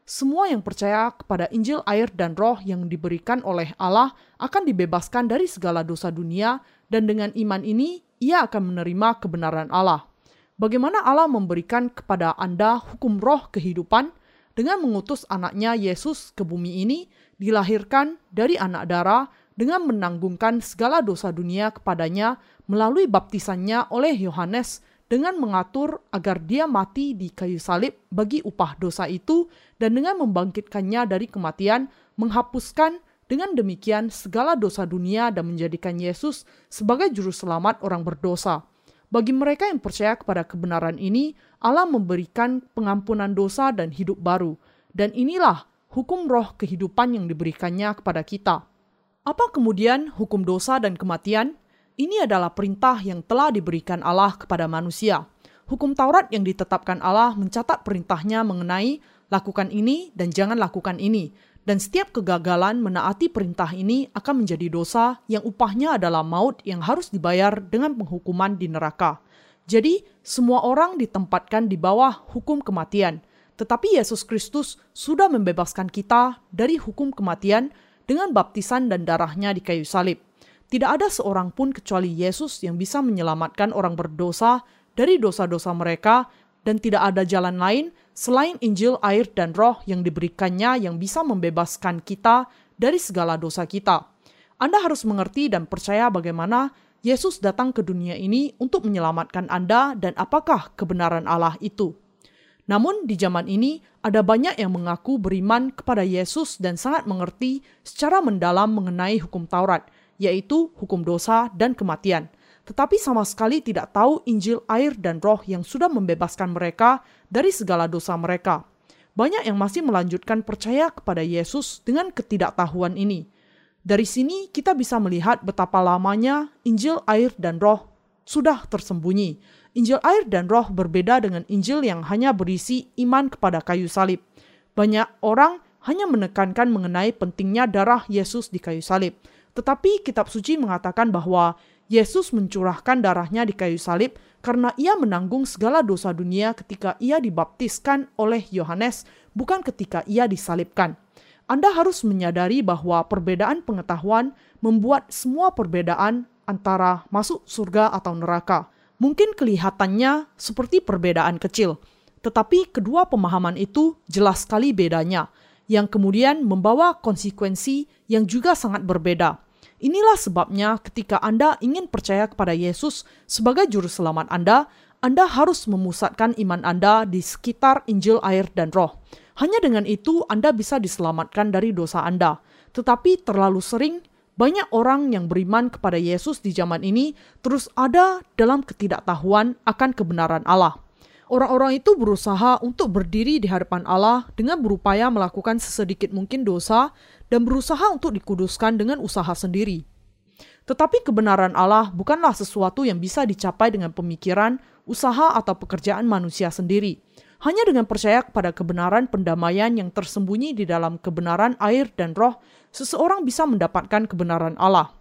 Semua 0.08 0.48
yang 0.48 0.64
percaya 0.64 1.12
kepada 1.12 1.52
Injil, 1.52 1.84
air, 1.84 2.08
dan 2.16 2.32
Roh 2.32 2.64
yang 2.64 2.88
diberikan 2.88 3.44
oleh 3.44 3.76
Allah 3.76 4.16
akan 4.40 4.64
dibebaskan 4.64 5.28
dari 5.28 5.52
segala 5.52 5.84
dosa 5.84 6.08
dunia, 6.08 6.64
dan 6.88 7.12
dengan 7.12 7.28
iman 7.36 7.60
ini 7.60 8.00
ia 8.24 8.48
akan 8.48 8.72
menerima 8.72 9.20
kebenaran 9.20 9.68
Allah. 9.68 10.08
Bagaimana 10.56 11.04
Allah 11.04 11.28
memberikan 11.28 11.92
kepada 11.92 12.32
Anda 12.40 12.80
hukum 12.80 13.20
roh 13.20 13.52
kehidupan 13.52 14.16
dengan 14.56 14.80
mengutus 14.80 15.28
anaknya 15.28 15.76
Yesus 15.76 16.32
ke 16.32 16.48
bumi 16.48 16.88
ini, 16.88 17.12
dilahirkan 17.36 18.16
dari 18.32 18.56
anak 18.56 18.88
darah 18.88 19.28
dengan 19.60 19.92
menanggungkan 19.92 20.64
segala 20.64 21.04
dosa 21.04 21.36
dunia 21.36 21.76
kepadanya 21.76 22.40
melalui 22.72 23.12
baptisannya 23.12 23.92
oleh 23.92 24.16
Yohanes 24.16 24.80
dengan 25.08 25.40
mengatur 25.40 26.04
agar 26.12 26.44
dia 26.44 26.68
mati 26.68 27.16
di 27.16 27.32
kayu 27.32 27.60
salib 27.60 27.96
bagi 28.12 28.44
upah 28.44 28.76
dosa 28.76 29.08
itu 29.08 29.48
dan 29.80 29.96
dengan 29.96 30.20
membangkitkannya 30.20 31.08
dari 31.08 31.32
kematian 31.32 31.88
menghapuskan 32.20 33.00
dengan 33.28 33.56
demikian 33.56 34.08
segala 34.08 34.56
dosa 34.56 34.88
dunia 34.88 35.32
dan 35.32 35.52
menjadikan 35.52 35.96
Yesus 36.00 36.48
sebagai 36.72 37.12
juru 37.12 37.32
selamat 37.32 37.84
orang 37.84 38.04
berdosa. 38.04 38.64
Bagi 39.08 39.32
mereka 39.32 39.72
yang 39.72 39.80
percaya 39.80 40.20
kepada 40.20 40.44
kebenaran 40.44 41.00
ini, 41.00 41.32
Allah 41.64 41.88
memberikan 41.88 42.60
pengampunan 42.76 43.32
dosa 43.32 43.72
dan 43.72 43.92
hidup 43.92 44.20
baru. 44.20 44.60
Dan 44.92 45.16
inilah 45.16 45.64
hukum 45.96 46.28
roh 46.28 46.52
kehidupan 46.60 47.16
yang 47.16 47.26
diberikannya 47.32 47.96
kepada 47.96 48.24
kita. 48.28 48.68
Apa 49.24 49.46
kemudian 49.56 50.12
hukum 50.12 50.44
dosa 50.44 50.80
dan 50.80 51.00
kematian? 51.00 51.56
Ini 51.98 52.30
adalah 52.30 52.54
perintah 52.54 53.02
yang 53.02 53.26
telah 53.26 53.50
diberikan 53.50 54.06
Allah 54.06 54.38
kepada 54.38 54.70
manusia. 54.70 55.26
Hukum 55.66 55.98
Taurat 55.98 56.30
yang 56.30 56.46
ditetapkan 56.46 57.02
Allah 57.02 57.34
mencatat 57.34 57.82
perintahnya 57.82 58.46
mengenai 58.46 59.02
lakukan 59.34 59.74
ini 59.74 60.14
dan 60.14 60.30
jangan 60.30 60.62
lakukan 60.62 61.02
ini. 61.02 61.34
Dan 61.66 61.82
setiap 61.82 62.14
kegagalan 62.14 62.86
menaati 62.86 63.34
perintah 63.34 63.74
ini 63.74 64.14
akan 64.14 64.46
menjadi 64.46 64.70
dosa 64.70 65.26
yang 65.26 65.42
upahnya 65.42 65.98
adalah 65.98 66.22
maut 66.22 66.62
yang 66.70 66.86
harus 66.86 67.10
dibayar 67.10 67.58
dengan 67.58 67.98
penghukuman 67.98 68.62
di 68.62 68.70
neraka. 68.70 69.18
Jadi, 69.66 70.06
semua 70.22 70.70
orang 70.70 71.02
ditempatkan 71.02 71.66
di 71.66 71.82
bawah 71.82 72.14
hukum 72.30 72.62
kematian. 72.62 73.26
Tetapi 73.58 73.98
Yesus 73.98 74.22
Kristus 74.22 74.78
sudah 74.94 75.34
membebaskan 75.34 75.90
kita 75.90 76.46
dari 76.54 76.78
hukum 76.78 77.10
kematian 77.10 77.74
dengan 78.06 78.38
baptisan 78.38 78.86
dan 78.86 79.02
darahnya 79.02 79.50
di 79.50 79.66
kayu 79.66 79.82
salib. 79.82 80.27
Tidak 80.68 81.00
ada 81.00 81.08
seorang 81.08 81.56
pun 81.56 81.72
kecuali 81.72 82.12
Yesus 82.12 82.60
yang 82.60 82.76
bisa 82.76 83.00
menyelamatkan 83.00 83.72
orang 83.72 83.96
berdosa 83.96 84.68
dari 85.00 85.16
dosa-dosa 85.16 85.72
mereka 85.72 86.28
dan 86.68 86.76
tidak 86.76 87.08
ada 87.08 87.24
jalan 87.24 87.56
lain 87.56 87.96
selain 88.12 88.60
Injil, 88.60 89.00
air, 89.00 89.32
dan 89.32 89.56
roh 89.56 89.80
yang 89.88 90.04
diberikannya 90.04 90.84
yang 90.84 91.00
bisa 91.00 91.24
membebaskan 91.24 92.04
kita 92.04 92.52
dari 92.76 93.00
segala 93.00 93.40
dosa 93.40 93.64
kita. 93.64 94.12
Anda 94.60 94.84
harus 94.84 95.08
mengerti 95.08 95.48
dan 95.48 95.72
percaya 95.72 96.12
bagaimana 96.12 96.76
Yesus 97.00 97.40
datang 97.40 97.72
ke 97.72 97.80
dunia 97.80 98.20
ini 98.20 98.52
untuk 98.60 98.84
menyelamatkan 98.84 99.48
Anda 99.48 99.96
dan 99.96 100.20
apakah 100.20 100.76
kebenaran 100.76 101.32
Allah 101.32 101.56
itu. 101.64 101.96
Namun 102.68 103.08
di 103.08 103.16
zaman 103.16 103.48
ini 103.48 103.80
ada 104.04 104.20
banyak 104.20 104.60
yang 104.60 104.76
mengaku 104.76 105.16
beriman 105.16 105.72
kepada 105.72 106.04
Yesus 106.04 106.60
dan 106.60 106.76
sangat 106.76 107.08
mengerti 107.08 107.64
secara 107.88 108.20
mendalam 108.20 108.68
mengenai 108.76 109.24
hukum 109.24 109.48
Taurat– 109.48 109.88
yaitu 110.18 110.74
hukum 110.78 111.06
dosa 111.06 111.50
dan 111.54 111.78
kematian, 111.78 112.30
tetapi 112.66 113.00
sama 113.00 113.24
sekali 113.24 113.64
tidak 113.64 113.96
tahu 113.96 114.22
Injil, 114.28 114.66
air, 114.68 114.94
dan 114.98 115.24
Roh 115.24 115.40
yang 115.48 115.64
sudah 115.64 115.88
membebaskan 115.88 116.52
mereka 116.52 117.06
dari 117.32 117.54
segala 117.54 117.88
dosa 117.88 118.18
mereka. 118.20 118.68
Banyak 119.18 119.50
yang 119.50 119.58
masih 119.58 119.82
melanjutkan 119.82 120.46
percaya 120.46 120.94
kepada 120.94 121.26
Yesus 121.26 121.82
dengan 121.82 122.14
ketidaktahuan 122.14 123.00
ini. 123.00 123.26
Dari 123.82 124.04
sini 124.04 124.52
kita 124.52 124.76
bisa 124.76 125.00
melihat 125.00 125.42
betapa 125.42 125.80
lamanya 125.80 126.52
Injil, 126.68 127.02
air, 127.08 127.32
dan 127.40 127.58
Roh 127.58 127.98
sudah 128.28 128.68
tersembunyi. 128.68 129.40
Injil 129.80 130.04
air 130.04 130.28
dan 130.28 130.52
roh 130.52 130.68
berbeda 130.68 131.24
dengan 131.24 131.48
Injil 131.48 131.86
yang 131.88 132.04
hanya 132.12 132.36
berisi 132.36 132.92
iman 133.00 133.32
kepada 133.32 133.64
kayu 133.64 133.88
salib. 133.88 134.20
Banyak 134.76 135.24
orang 135.24 135.64
hanya 135.88 136.10
menekankan 136.10 136.68
mengenai 136.68 137.16
pentingnya 137.16 137.70
darah 137.70 138.04
Yesus 138.12 138.52
di 138.52 138.60
kayu 138.60 138.84
salib. 138.84 139.16
Tetapi 139.58 140.06
kitab 140.06 140.30
suci 140.30 140.54
mengatakan 140.54 141.10
bahwa 141.10 141.58
Yesus 141.90 142.30
mencurahkan 142.30 143.02
darahnya 143.02 143.42
di 143.42 143.58
kayu 143.58 143.82
salib 143.82 144.22
karena 144.46 144.70
ia 144.78 144.94
menanggung 144.94 145.50
segala 145.50 145.82
dosa 145.82 146.14
dunia 146.14 146.54
ketika 146.54 146.94
ia 147.02 147.18
dibaptiskan 147.18 148.06
oleh 148.22 148.46
Yohanes, 148.54 149.10
bukan 149.34 149.66
ketika 149.66 150.06
ia 150.06 150.30
disalibkan. 150.30 150.94
Anda 151.50 151.74
harus 151.74 152.06
menyadari 152.06 152.62
bahwa 152.62 153.02
perbedaan 153.10 153.66
pengetahuan 153.66 154.38
membuat 154.62 155.10
semua 155.10 155.56
perbedaan 155.56 156.30
antara 156.46 157.08
masuk 157.10 157.42
surga 157.50 157.90
atau 157.98 158.14
neraka. 158.14 158.70
Mungkin 159.02 159.34
kelihatannya 159.34 160.28
seperti 160.38 160.84
perbedaan 160.84 161.40
kecil, 161.42 161.82
tetapi 162.22 162.70
kedua 162.76 163.08
pemahaman 163.08 163.56
itu 163.56 163.96
jelas 164.12 164.44
sekali 164.44 164.76
bedanya, 164.76 165.32
yang 165.72 165.88
kemudian 165.88 166.44
membawa 166.44 167.00
konsekuensi 167.00 167.88
yang 168.12 168.28
juga 168.28 168.58
sangat 168.58 168.84
berbeda. 168.84 169.47
Inilah 169.78 170.18
sebabnya 170.18 170.82
ketika 170.82 171.22
Anda 171.22 171.54
ingin 171.62 171.86
percaya 171.86 172.26
kepada 172.26 172.50
Yesus 172.50 173.06
sebagai 173.30 173.70
juru 173.70 173.86
selamat 173.86 174.26
Anda, 174.34 174.66
Anda 175.06 175.30
harus 175.30 175.70
memusatkan 175.70 176.34
iman 176.42 176.66
Anda 176.66 177.06
di 177.06 177.22
sekitar 177.22 177.86
Injil, 177.86 178.18
air, 178.26 178.50
dan 178.58 178.74
roh. 178.74 178.98
Hanya 179.38 179.62
dengan 179.62 179.86
itu 179.86 180.26
Anda 180.34 180.50
bisa 180.50 180.82
diselamatkan 180.82 181.54
dari 181.54 181.78
dosa 181.78 182.02
Anda. 182.02 182.42
Tetapi 182.74 183.22
terlalu 183.22 183.62
sering 183.62 184.02
banyak 184.34 184.66
orang 184.74 185.14
yang 185.14 185.30
beriman 185.30 185.70
kepada 185.70 186.02
Yesus 186.02 186.42
di 186.42 186.50
zaman 186.54 186.82
ini 186.82 187.14
terus 187.46 187.70
ada 187.78 188.22
dalam 188.34 188.66
ketidaktahuan 188.66 189.62
akan 189.62 189.90
kebenaran 189.94 190.42
Allah. 190.50 190.87
Orang-orang 191.28 191.84
itu 191.84 191.92
berusaha 192.00 192.56
untuk 192.64 192.96
berdiri 192.96 193.44
di 193.44 193.52
hadapan 193.52 193.84
Allah 193.84 194.32
dengan 194.40 194.64
berupaya 194.64 195.12
melakukan 195.12 195.60
sesedikit 195.60 196.16
mungkin 196.16 196.48
dosa 196.48 196.96
dan 197.28 197.44
berusaha 197.44 197.84
untuk 197.92 198.16
dikuduskan 198.16 198.80
dengan 198.80 199.04
usaha 199.04 199.36
sendiri. 199.36 199.84
Tetapi 200.68 201.04
kebenaran 201.04 201.52
Allah 201.52 201.92
bukanlah 201.92 202.32
sesuatu 202.32 202.88
yang 202.88 203.04
bisa 203.04 203.28
dicapai 203.28 203.76
dengan 203.76 203.92
pemikiran, 203.92 204.60
usaha, 204.88 205.36
atau 205.36 205.56
pekerjaan 205.60 206.08
manusia 206.08 206.48
sendiri. 206.48 207.04
Hanya 207.44 207.68
dengan 207.68 207.84
percaya 207.84 208.24
kepada 208.24 208.56
kebenaran 208.56 209.12
pendamaian 209.12 209.70
yang 209.76 209.92
tersembunyi 209.92 210.58
di 210.58 210.64
dalam 210.64 210.96
kebenaran 210.96 211.60
air 211.60 211.92
dan 211.96 212.16
roh, 212.16 212.40
seseorang 212.72 213.28
bisa 213.28 213.44
mendapatkan 213.44 214.08
kebenaran 214.10 214.56
Allah. 214.60 214.97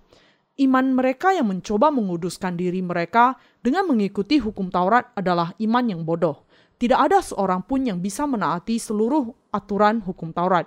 Iman 0.57 0.97
mereka 0.97 1.37
yang 1.37 1.53
mencoba 1.53 1.93
menguduskan 1.93 2.57
diri 2.57 2.81
mereka 2.81 3.37
dengan 3.61 3.85
mengikuti 3.93 4.41
hukum 4.41 4.73
Taurat 4.73 5.13
adalah 5.13 5.53
iman 5.61 5.85
yang 5.85 6.01
bodoh. 6.09 6.49
Tidak 6.81 6.97
ada 6.97 7.21
seorang 7.21 7.61
pun 7.61 7.85
yang 7.85 8.01
bisa 8.01 8.25
menaati 8.25 8.81
seluruh 8.81 9.37
aturan 9.53 10.01
hukum 10.01 10.33
Taurat 10.33 10.65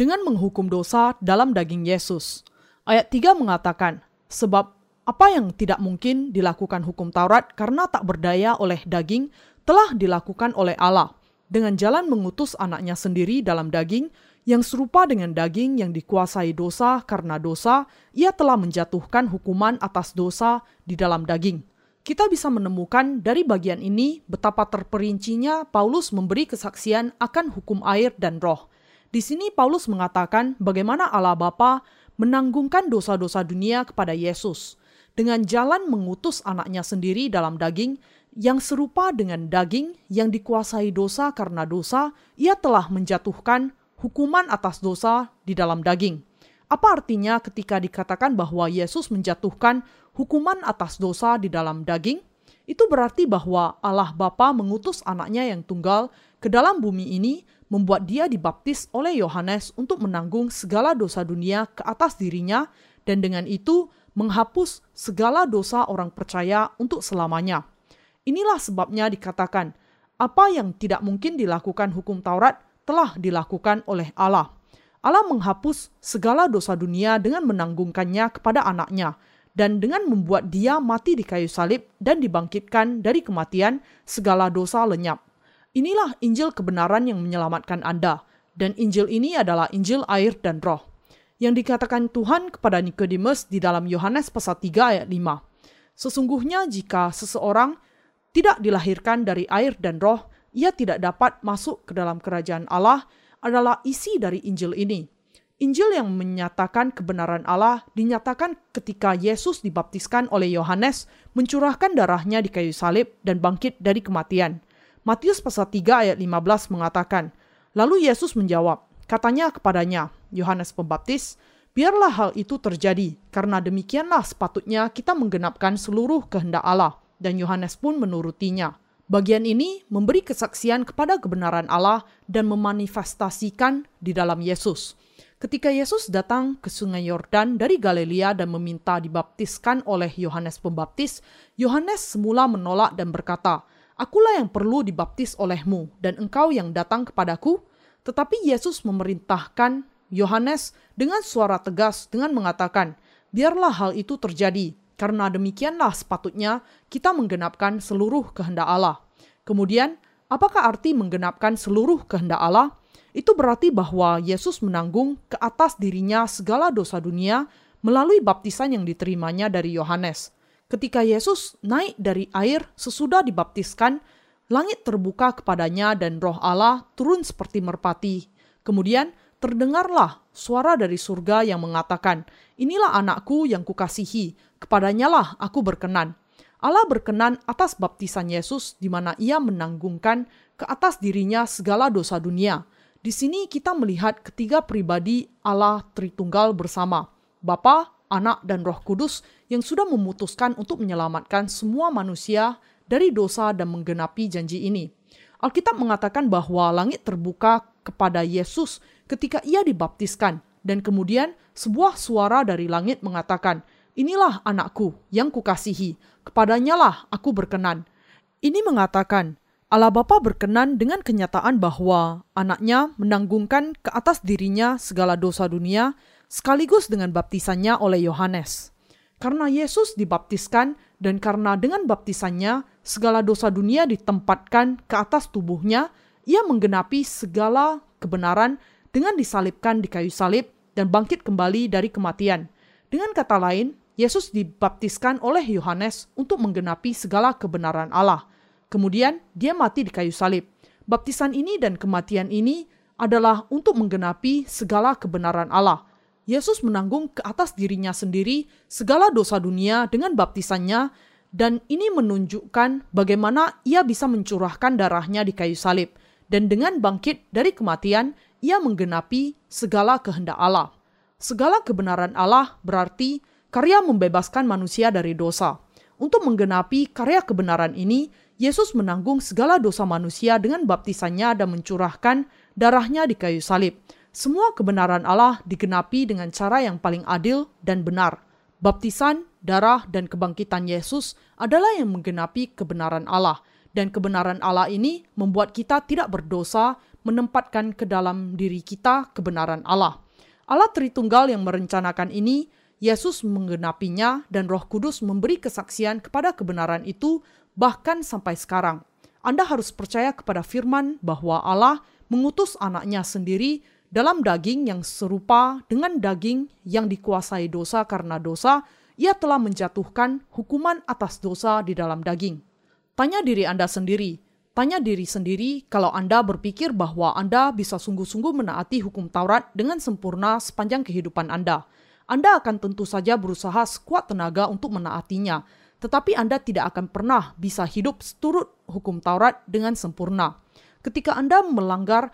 dengan 0.00 0.24
menghukum 0.24 0.72
dosa 0.72 1.12
dalam 1.20 1.52
daging 1.52 1.84
Yesus. 1.84 2.48
Ayat 2.88 3.12
3 3.12 3.36
mengatakan, 3.36 4.00
sebab 4.32 4.72
apa 5.04 5.26
yang 5.28 5.52
tidak 5.52 5.76
mungkin 5.84 6.32
dilakukan 6.32 6.80
hukum 6.80 7.12
Taurat 7.12 7.52
karena 7.52 7.84
tak 7.92 8.08
berdaya 8.08 8.56
oleh 8.56 8.80
daging 8.88 9.28
telah 9.68 9.92
dilakukan 9.92 10.56
oleh 10.56 10.72
Allah 10.80 11.12
dengan 11.50 11.76
jalan 11.76 12.08
mengutus 12.08 12.56
anaknya 12.56 12.96
sendiri 12.96 13.44
dalam 13.44 13.68
daging 13.68 14.08
yang 14.48 14.64
serupa 14.64 15.04
dengan 15.04 15.36
daging 15.36 15.80
yang 15.80 15.92
dikuasai 15.92 16.56
dosa 16.56 17.04
karena 17.04 17.36
dosa, 17.36 17.84
ia 18.16 18.32
telah 18.32 18.56
menjatuhkan 18.56 19.28
hukuman 19.28 19.76
atas 19.84 20.16
dosa 20.16 20.64
di 20.88 20.96
dalam 20.96 21.28
daging. 21.28 21.60
Kita 22.00 22.26
bisa 22.32 22.48
menemukan 22.48 23.20
dari 23.20 23.44
bagian 23.44 23.84
ini 23.84 24.24
betapa 24.24 24.64
terperincinya 24.64 25.68
Paulus 25.68 26.16
memberi 26.16 26.48
kesaksian 26.48 27.12
akan 27.20 27.52
hukum 27.52 27.84
air 27.84 28.16
dan 28.16 28.40
roh. 28.40 28.72
Di 29.12 29.20
sini 29.20 29.52
Paulus 29.52 29.84
mengatakan 29.84 30.56
bagaimana 30.56 31.12
Allah 31.12 31.36
Bapa 31.36 31.84
menanggungkan 32.16 32.88
dosa-dosa 32.88 33.44
dunia 33.44 33.84
kepada 33.84 34.16
Yesus 34.16 34.80
dengan 35.12 35.44
jalan 35.44 35.92
mengutus 35.92 36.40
anaknya 36.48 36.80
sendiri 36.80 37.28
dalam 37.28 37.60
daging 37.60 38.00
yang 38.38 38.62
serupa 38.62 39.10
dengan 39.10 39.50
daging 39.50 39.98
yang 40.08 40.30
dikuasai 40.30 40.94
dosa 40.94 41.34
karena 41.34 41.66
dosa, 41.66 42.14
ia 42.38 42.54
telah 42.54 42.86
menjatuhkan 42.88 43.74
hukuman 44.00 44.48
atas 44.48 44.80
dosa 44.80 45.28
di 45.44 45.52
dalam 45.52 45.84
daging. 45.84 46.24
Apa 46.70 47.00
artinya 47.00 47.36
ketika 47.42 47.76
dikatakan 47.76 48.32
bahwa 48.32 48.70
Yesus 48.70 49.12
menjatuhkan 49.12 49.84
hukuman 50.16 50.62
atas 50.64 50.96
dosa 50.96 51.36
di 51.36 51.52
dalam 51.52 51.84
daging? 51.84 52.22
Itu 52.64 52.86
berarti 52.86 53.26
bahwa 53.26 53.82
Allah 53.82 54.14
Bapa 54.14 54.54
mengutus 54.54 55.02
anaknya 55.02 55.42
yang 55.50 55.66
tunggal 55.66 56.08
ke 56.38 56.46
dalam 56.46 56.78
bumi 56.78 57.18
ini 57.18 57.42
membuat 57.66 58.06
dia 58.06 58.30
dibaptis 58.30 58.86
oleh 58.94 59.18
Yohanes 59.18 59.74
untuk 59.74 60.02
menanggung 60.02 60.48
segala 60.50 60.94
dosa 60.94 61.26
dunia 61.26 61.66
ke 61.70 61.82
atas 61.82 62.14
dirinya 62.14 62.70
dan 63.02 63.18
dengan 63.18 63.46
itu 63.50 63.90
menghapus 64.14 64.86
segala 64.94 65.46
dosa 65.50 65.86
orang 65.90 66.14
percaya 66.14 66.70
untuk 66.78 67.02
selamanya. 67.02 67.66
Inilah 68.22 68.62
sebabnya 68.62 69.10
dikatakan, 69.10 69.74
apa 70.20 70.44
yang 70.54 70.70
tidak 70.76 71.02
mungkin 71.02 71.34
dilakukan 71.34 71.90
hukum 71.90 72.22
Taurat 72.22 72.69
telah 72.90 73.14
dilakukan 73.14 73.86
oleh 73.86 74.10
Allah. 74.18 74.50
Allah 74.98 75.22
menghapus 75.30 75.94
segala 76.02 76.50
dosa 76.50 76.74
dunia 76.74 77.22
dengan 77.22 77.46
menanggungkannya 77.46 78.34
kepada 78.34 78.66
anaknya, 78.66 79.14
dan 79.54 79.78
dengan 79.78 80.10
membuat 80.10 80.50
dia 80.50 80.82
mati 80.82 81.14
di 81.14 81.22
kayu 81.22 81.46
salib 81.46 81.86
dan 82.02 82.18
dibangkitkan 82.18 82.98
dari 82.98 83.22
kematian, 83.22 83.78
segala 84.02 84.50
dosa 84.50 84.82
lenyap. 84.82 85.22
Inilah 85.70 86.18
Injil 86.18 86.50
kebenaran 86.50 87.06
yang 87.06 87.22
menyelamatkan 87.22 87.86
Anda, 87.86 88.26
dan 88.58 88.74
Injil 88.74 89.06
ini 89.06 89.38
adalah 89.38 89.70
Injil 89.70 90.02
air 90.10 90.34
dan 90.42 90.58
roh. 90.58 90.82
Yang 91.38 91.62
dikatakan 91.64 92.10
Tuhan 92.10 92.50
kepada 92.50 92.82
Nikodemus 92.82 93.46
di 93.46 93.62
dalam 93.62 93.86
Yohanes 93.86 94.28
pasal 94.34 94.58
3 94.58 94.98
ayat 94.98 95.06
5. 95.06 95.16
Sesungguhnya 95.94 96.66
jika 96.66 97.14
seseorang 97.14 97.78
tidak 98.34 98.58
dilahirkan 98.60 99.24
dari 99.24 99.46
air 99.48 99.78
dan 99.78 100.02
roh, 100.02 100.28
ia 100.50 100.74
tidak 100.74 100.98
dapat 100.98 101.38
masuk 101.46 101.86
ke 101.86 101.92
dalam 101.94 102.18
kerajaan 102.18 102.66
Allah 102.70 103.06
adalah 103.40 103.80
isi 103.86 104.18
dari 104.18 104.42
Injil 104.44 104.76
ini. 104.76 105.06
Injil 105.60 105.92
yang 105.92 106.08
menyatakan 106.16 106.88
kebenaran 106.88 107.44
Allah 107.44 107.84
dinyatakan 107.92 108.56
ketika 108.72 109.12
Yesus 109.12 109.60
dibaptiskan 109.60 110.24
oleh 110.32 110.48
Yohanes 110.48 111.04
mencurahkan 111.36 111.92
darahnya 111.92 112.40
di 112.40 112.48
kayu 112.48 112.72
salib 112.72 113.12
dan 113.20 113.44
bangkit 113.44 113.76
dari 113.76 114.00
kematian. 114.00 114.64
Matius 115.04 115.44
pasal 115.44 115.68
3 115.68 116.08
ayat 116.08 116.16
15 116.16 116.72
mengatakan, 116.72 117.28
Lalu 117.76 118.08
Yesus 118.08 118.32
menjawab, 118.40 118.88
katanya 119.04 119.52
kepadanya, 119.52 120.08
Yohanes 120.32 120.72
Pembaptis, 120.72 121.36
biarlah 121.76 122.12
hal 122.12 122.30
itu 122.40 122.56
terjadi, 122.56 123.20
karena 123.28 123.60
demikianlah 123.60 124.24
sepatutnya 124.24 124.88
kita 124.88 125.12
menggenapkan 125.12 125.76
seluruh 125.76 126.24
kehendak 126.32 126.64
Allah 126.64 126.96
dan 127.20 127.36
Yohanes 127.36 127.76
pun 127.76 128.00
menurutinya. 128.00 128.80
Bagian 129.10 129.42
ini 129.42 129.82
memberi 129.90 130.22
kesaksian 130.22 130.86
kepada 130.86 131.18
kebenaran 131.18 131.66
Allah 131.66 132.06
dan 132.30 132.46
memanifestasikan 132.46 133.82
di 133.98 134.14
dalam 134.14 134.38
Yesus. 134.38 134.94
Ketika 135.42 135.66
Yesus 135.66 136.06
datang 136.06 136.54
ke 136.62 136.70
Sungai 136.70 137.10
Yordan 137.10 137.58
dari 137.58 137.74
Galilea 137.74 138.38
dan 138.38 138.54
meminta 138.54 139.02
dibaptiskan 139.02 139.82
oleh 139.82 140.14
Yohanes 140.14 140.62
Pembaptis, 140.62 141.26
Yohanes 141.58 142.06
semula 142.06 142.46
menolak 142.46 142.94
dan 142.94 143.10
berkata, 143.10 143.66
"Akulah 143.98 144.38
yang 144.38 144.46
perlu 144.46 144.86
dibaptis 144.86 145.34
olehmu, 145.42 145.90
dan 145.98 146.14
engkau 146.22 146.54
yang 146.54 146.70
datang 146.70 147.02
kepadaku." 147.02 147.58
Tetapi 148.06 148.46
Yesus 148.46 148.86
memerintahkan 148.86 149.90
Yohanes 150.14 150.70
dengan 150.94 151.26
suara 151.26 151.58
tegas 151.58 152.06
dengan 152.06 152.30
mengatakan, 152.30 152.94
"Biarlah 153.34 153.74
hal 153.74 153.90
itu 153.98 154.14
terjadi, 154.22 154.70
karena 155.00 155.32
demikianlah 155.32 155.96
sepatutnya 155.96 156.60
kita 156.92 157.16
menggenapkan 157.16 157.80
seluruh 157.80 158.36
kehendak 158.36 158.68
Allah. 158.68 159.00
Kemudian, 159.48 159.96
apakah 160.28 160.68
arti 160.68 160.92
menggenapkan 160.92 161.56
seluruh 161.56 162.04
kehendak 162.04 162.36
Allah? 162.36 162.76
Itu 163.16 163.32
berarti 163.32 163.72
bahwa 163.72 164.20
Yesus 164.20 164.60
menanggung 164.60 165.16
ke 165.32 165.40
atas 165.40 165.80
dirinya 165.80 166.28
segala 166.28 166.68
dosa 166.68 167.00
dunia 167.00 167.48
melalui 167.80 168.20
baptisan 168.20 168.76
yang 168.76 168.84
diterimanya 168.84 169.48
dari 169.48 169.72
Yohanes. 169.72 170.36
Ketika 170.68 171.00
Yesus 171.00 171.56
naik 171.64 171.96
dari 171.96 172.28
air 172.36 172.68
sesudah 172.76 173.24
dibaptiskan, 173.24 173.98
langit 174.52 174.84
terbuka 174.84 175.32
kepadanya 175.40 175.96
dan 175.96 176.20
roh 176.20 176.36
Allah 176.38 176.84
turun 176.92 177.24
seperti 177.24 177.64
merpati. 177.64 178.28
Kemudian 178.62 179.10
terdengarlah 179.40 180.20
suara 180.30 180.76
dari 180.76 181.00
surga 181.00 181.42
yang 181.42 181.64
mengatakan, 181.64 182.22
Inilah 182.60 182.92
anakku 182.92 183.48
yang 183.48 183.64
kukasihi, 183.64 184.49
kepadanyalah 184.60 185.40
aku 185.40 185.64
berkenan. 185.64 186.14
Allah 186.60 186.84
berkenan 186.84 187.40
atas 187.48 187.72
baptisan 187.72 188.28
Yesus 188.28 188.76
di 188.76 188.92
mana 188.92 189.16
ia 189.16 189.40
menanggungkan 189.40 190.28
ke 190.60 190.68
atas 190.68 191.00
dirinya 191.00 191.48
segala 191.48 191.88
dosa 191.88 192.20
dunia. 192.20 192.68
Di 193.00 193.08
sini 193.08 193.48
kita 193.48 193.72
melihat 193.72 194.20
ketiga 194.20 194.60
pribadi 194.60 195.24
Allah 195.40 195.80
Tritunggal 195.96 196.52
bersama, 196.52 197.08
Bapa, 197.40 197.96
Anak, 198.12 198.44
dan 198.44 198.60
Roh 198.60 198.76
Kudus 198.84 199.24
yang 199.48 199.64
sudah 199.64 199.88
memutuskan 199.88 200.52
untuk 200.60 200.84
menyelamatkan 200.84 201.48
semua 201.48 201.88
manusia 201.88 202.60
dari 202.84 203.08
dosa 203.08 203.56
dan 203.56 203.72
menggenapi 203.72 204.28
janji 204.28 204.68
ini. 204.68 204.92
Alkitab 205.40 205.80
mengatakan 205.80 206.28
bahwa 206.28 206.68
langit 206.68 207.00
terbuka 207.00 207.64
kepada 207.80 208.20
Yesus 208.20 208.84
ketika 209.08 209.40
ia 209.48 209.64
dibaptiskan 209.64 210.44
dan 210.60 210.84
kemudian 210.84 211.32
sebuah 211.56 211.96
suara 211.96 212.44
dari 212.44 212.68
langit 212.68 213.00
mengatakan, 213.00 213.64
Inilah 214.00 214.40
anakku 214.48 214.96
yang 215.12 215.28
kukasihi, 215.28 216.00
kepadanya 216.24 216.72
lah 216.72 216.94
aku 217.12 217.36
berkenan. 217.36 217.84
Ini 218.40 218.64
mengatakan, 218.64 219.36
Allah 219.68 219.92
Bapa 219.92 220.24
berkenan 220.24 220.80
dengan 220.80 221.04
kenyataan 221.04 221.60
bahwa 221.60 222.24
anaknya 222.32 222.96
menanggungkan 222.96 223.76
ke 223.76 223.92
atas 223.92 224.24
dirinya 224.24 224.80
segala 224.80 225.20
dosa 225.20 225.44
dunia 225.52 225.92
sekaligus 226.32 226.88
dengan 226.88 227.12
baptisannya 227.12 227.76
oleh 227.76 228.00
Yohanes. 228.08 228.72
Karena 229.20 229.52
Yesus 229.52 229.92
dibaptiskan 230.00 230.80
dan 230.96 231.20
karena 231.20 231.60
dengan 231.60 231.84
baptisannya 231.84 232.64
segala 232.80 233.20
dosa 233.20 233.52
dunia 233.52 233.84
ditempatkan 233.84 234.80
ke 234.88 234.96
atas 234.96 235.28
tubuhnya, 235.28 235.92
ia 236.24 236.40
menggenapi 236.48 237.04
segala 237.04 237.84
kebenaran 238.00 238.56
dengan 238.96 239.12
disalibkan 239.12 239.84
di 239.84 239.92
kayu 239.92 240.08
salib 240.08 240.48
dan 240.72 240.88
bangkit 240.88 241.20
kembali 241.20 241.68
dari 241.68 241.92
kematian. 241.92 242.48
Dengan 242.88 243.12
kata 243.12 243.36
lain, 243.36 243.76
Yesus 244.00 244.32
dibaptiskan 244.32 245.20
oleh 245.20 245.44
Yohanes 245.44 246.08
untuk 246.16 246.40
menggenapi 246.40 246.96
segala 246.96 247.36
kebenaran 247.36 247.92
Allah. 247.92 248.24
Kemudian 248.72 249.20
dia 249.36 249.52
mati 249.52 249.84
di 249.84 249.92
kayu 249.92 250.08
salib. 250.08 250.48
Baptisan 250.88 251.36
ini 251.36 251.60
dan 251.60 251.76
kematian 251.76 252.32
ini 252.32 252.64
adalah 252.96 253.44
untuk 253.52 253.76
menggenapi 253.76 254.48
segala 254.48 254.96
kebenaran 254.96 255.52
Allah. 255.52 255.84
Yesus 256.24 256.64
menanggung 256.64 257.12
ke 257.12 257.20
atas 257.20 257.52
dirinya 257.52 257.92
sendiri 257.92 258.48
segala 258.72 259.12
dosa 259.12 259.36
dunia 259.36 259.84
dengan 259.92 260.16
baptisannya 260.16 260.88
dan 261.28 261.60
ini 261.68 261.92
menunjukkan 261.92 262.88
bagaimana 262.96 263.60
ia 263.68 263.84
bisa 263.84 264.08
mencurahkan 264.08 264.80
darahnya 264.80 265.28
di 265.28 265.36
kayu 265.36 265.58
salib 265.58 265.92
dan 266.32 266.48
dengan 266.48 266.80
bangkit 266.80 267.28
dari 267.34 267.52
kematian 267.52 268.16
ia 268.40 268.56
menggenapi 268.56 269.36
segala 269.52 270.00
kehendak 270.00 270.40
Allah. 270.40 270.72
Segala 271.20 271.60
kebenaran 271.60 272.16
Allah 272.16 272.56
berarti 272.64 273.20
karya 273.50 273.82
membebaskan 273.82 274.46
manusia 274.46 274.88
dari 274.94 275.12
dosa. 275.14 275.58
Untuk 276.00 276.24
menggenapi 276.24 276.96
karya 276.96 277.20
kebenaran 277.20 277.76
ini, 277.76 278.08
Yesus 278.40 278.72
menanggung 278.72 279.20
segala 279.20 279.60
dosa 279.60 279.84
manusia 279.84 280.40
dengan 280.40 280.64
baptisannya 280.64 281.36
dan 281.36 281.52
mencurahkan 281.52 282.24
darahnya 282.56 283.04
di 283.04 283.12
kayu 283.12 283.44
salib. 283.44 283.76
Semua 284.10 284.56
kebenaran 284.56 285.04
Allah 285.04 285.44
digenapi 285.44 286.08
dengan 286.08 286.32
cara 286.32 286.64
yang 286.64 286.80
paling 286.80 287.04
adil 287.04 287.52
dan 287.60 287.84
benar. 287.84 288.24
Baptisan, 288.64 289.28
darah, 289.44 289.84
dan 289.92 290.08
kebangkitan 290.08 290.64
Yesus 290.64 291.20
adalah 291.36 291.76
yang 291.76 291.92
menggenapi 291.92 292.56
kebenaran 292.56 293.04
Allah. 293.04 293.44
Dan 293.70 293.92
kebenaran 293.92 294.42
Allah 294.42 294.66
ini 294.66 295.04
membuat 295.14 295.54
kita 295.54 295.84
tidak 295.84 296.10
berdosa 296.10 296.80
menempatkan 297.04 297.76
ke 297.76 297.86
dalam 297.86 298.34
diri 298.40 298.64
kita 298.64 299.12
kebenaran 299.12 299.62
Allah. 299.68 300.00
Allah 300.50 300.68
Tritunggal 300.74 301.30
yang 301.30 301.46
merencanakan 301.46 302.10
ini, 302.10 302.50
Yesus 302.80 303.20
menggenapinya 303.28 304.24
dan 304.32 304.48
Roh 304.48 304.64
Kudus 304.64 305.04
memberi 305.04 305.36
kesaksian 305.36 306.00
kepada 306.00 306.32
kebenaran 306.32 306.80
itu 306.88 307.20
bahkan 307.52 308.00
sampai 308.00 308.40
sekarang. 308.40 308.80
Anda 309.20 309.44
harus 309.44 309.68
percaya 309.68 310.16
kepada 310.16 310.40
firman 310.40 310.96
bahwa 311.04 311.44
Allah 311.44 311.84
mengutus 312.08 312.56
anaknya 312.56 313.04
sendiri 313.04 313.60
dalam 313.92 314.24
daging 314.24 314.72
yang 314.72 314.80
serupa 314.80 315.60
dengan 315.68 316.00
daging 316.00 316.48
yang 316.64 316.88
dikuasai 316.88 317.52
dosa 317.52 317.84
karena 317.84 318.16
dosa, 318.16 318.64
ia 318.96 319.12
telah 319.12 319.36
menjatuhkan 319.36 320.24
hukuman 320.32 320.80
atas 320.88 321.20
dosa 321.20 321.60
di 321.60 321.76
dalam 321.76 322.00
daging. 322.00 322.40
Tanya 322.96 323.20
diri 323.20 323.44
Anda 323.44 323.68
sendiri, 323.68 324.16
Tanya 324.50 324.82
diri 324.82 325.06
sendiri 325.06 325.62
kalau 325.70 325.94
Anda 325.94 326.26
berpikir 326.26 326.74
bahwa 326.74 327.14
Anda 327.14 327.54
bisa 327.54 327.78
sungguh-sungguh 327.78 328.42
menaati 328.42 328.82
hukum 328.82 329.06
Taurat 329.06 329.46
dengan 329.54 329.78
sempurna 329.78 330.42
sepanjang 330.42 330.82
kehidupan 330.82 331.30
Anda. 331.30 331.70
Anda 332.10 332.42
akan 332.42 332.58
tentu 332.58 332.82
saja 332.82 333.14
berusaha 333.14 333.62
sekuat 333.62 334.10
tenaga 334.10 334.50
untuk 334.50 334.74
menaatinya. 334.74 335.46
tetapi 335.80 336.12
Anda 336.12 336.36
tidak 336.36 336.76
akan 336.76 336.92
pernah 336.92 337.32
bisa 337.40 337.64
hidup 337.64 338.04
seturut 338.04 338.52
hukum 338.68 339.00
Taurat 339.00 339.40
dengan 339.48 339.72
sempurna. 339.72 340.36
Ketika 340.84 341.16
Anda 341.16 341.40
melanggar 341.40 342.12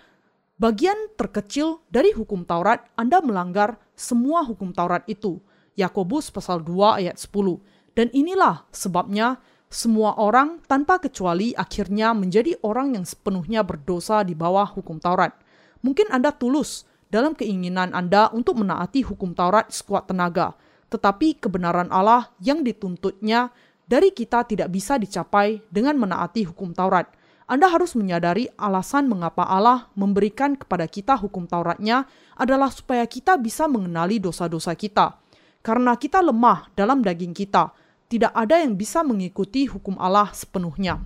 bagian 0.56 0.94
terkecil 1.18 1.82
dari 1.90 2.14
hukum 2.14 2.46
Taurat, 2.46 2.86
Anda 2.94 3.18
melanggar 3.18 3.82
semua 3.98 4.46
hukum 4.46 4.70
Taurat 4.70 5.02
itu. 5.10 5.42
Yakobus 5.74 6.30
pasal 6.30 6.62
2 6.62 7.02
ayat 7.04 7.18
10. 7.18 7.58
Dan 7.98 8.08
inilah 8.14 8.64
sebabnya 8.70 9.42
semua 9.66 10.14
orang 10.14 10.62
tanpa 10.70 11.02
kecuali 11.02 11.50
akhirnya 11.52 12.14
menjadi 12.14 12.54
orang 12.62 12.94
yang 12.94 13.02
sepenuhnya 13.02 13.66
berdosa 13.66 14.22
di 14.22 14.38
bawah 14.38 14.64
hukum 14.70 15.02
Taurat. 15.02 15.34
Mungkin 15.82 16.08
Anda 16.14 16.30
tulus 16.30 16.86
dalam 17.10 17.38
keinginan 17.38 17.94
Anda 17.94 18.30
untuk 18.34 18.58
menaati 18.58 19.06
hukum 19.06 19.32
Taurat 19.32 19.70
sekuat 19.70 20.10
tenaga, 20.10 20.58
tetapi 20.90 21.38
kebenaran 21.38 21.90
Allah 21.90 22.30
yang 22.42 22.62
dituntutnya 22.62 23.50
dari 23.86 24.10
kita 24.10 24.42
tidak 24.46 24.68
bisa 24.74 24.98
dicapai 24.98 25.62
dengan 25.70 25.96
menaati 25.98 26.46
hukum 26.50 26.74
Taurat. 26.74 27.06
Anda 27.46 27.70
harus 27.70 27.94
menyadari 27.94 28.50
alasan 28.58 29.06
mengapa 29.06 29.46
Allah 29.46 29.86
memberikan 29.94 30.58
kepada 30.58 30.90
kita 30.90 31.14
hukum 31.14 31.46
Tauratnya 31.46 32.02
adalah 32.34 32.74
supaya 32.74 33.06
kita 33.06 33.38
bisa 33.38 33.70
mengenali 33.70 34.18
dosa-dosa 34.18 34.74
kita. 34.74 35.14
Karena 35.62 35.94
kita 35.94 36.18
lemah 36.22 36.70
dalam 36.74 37.06
daging 37.06 37.30
kita, 37.30 37.70
tidak 38.10 38.34
ada 38.34 38.58
yang 38.58 38.74
bisa 38.74 39.06
mengikuti 39.06 39.70
hukum 39.70 39.94
Allah 39.98 40.30
sepenuhnya. 40.34 40.98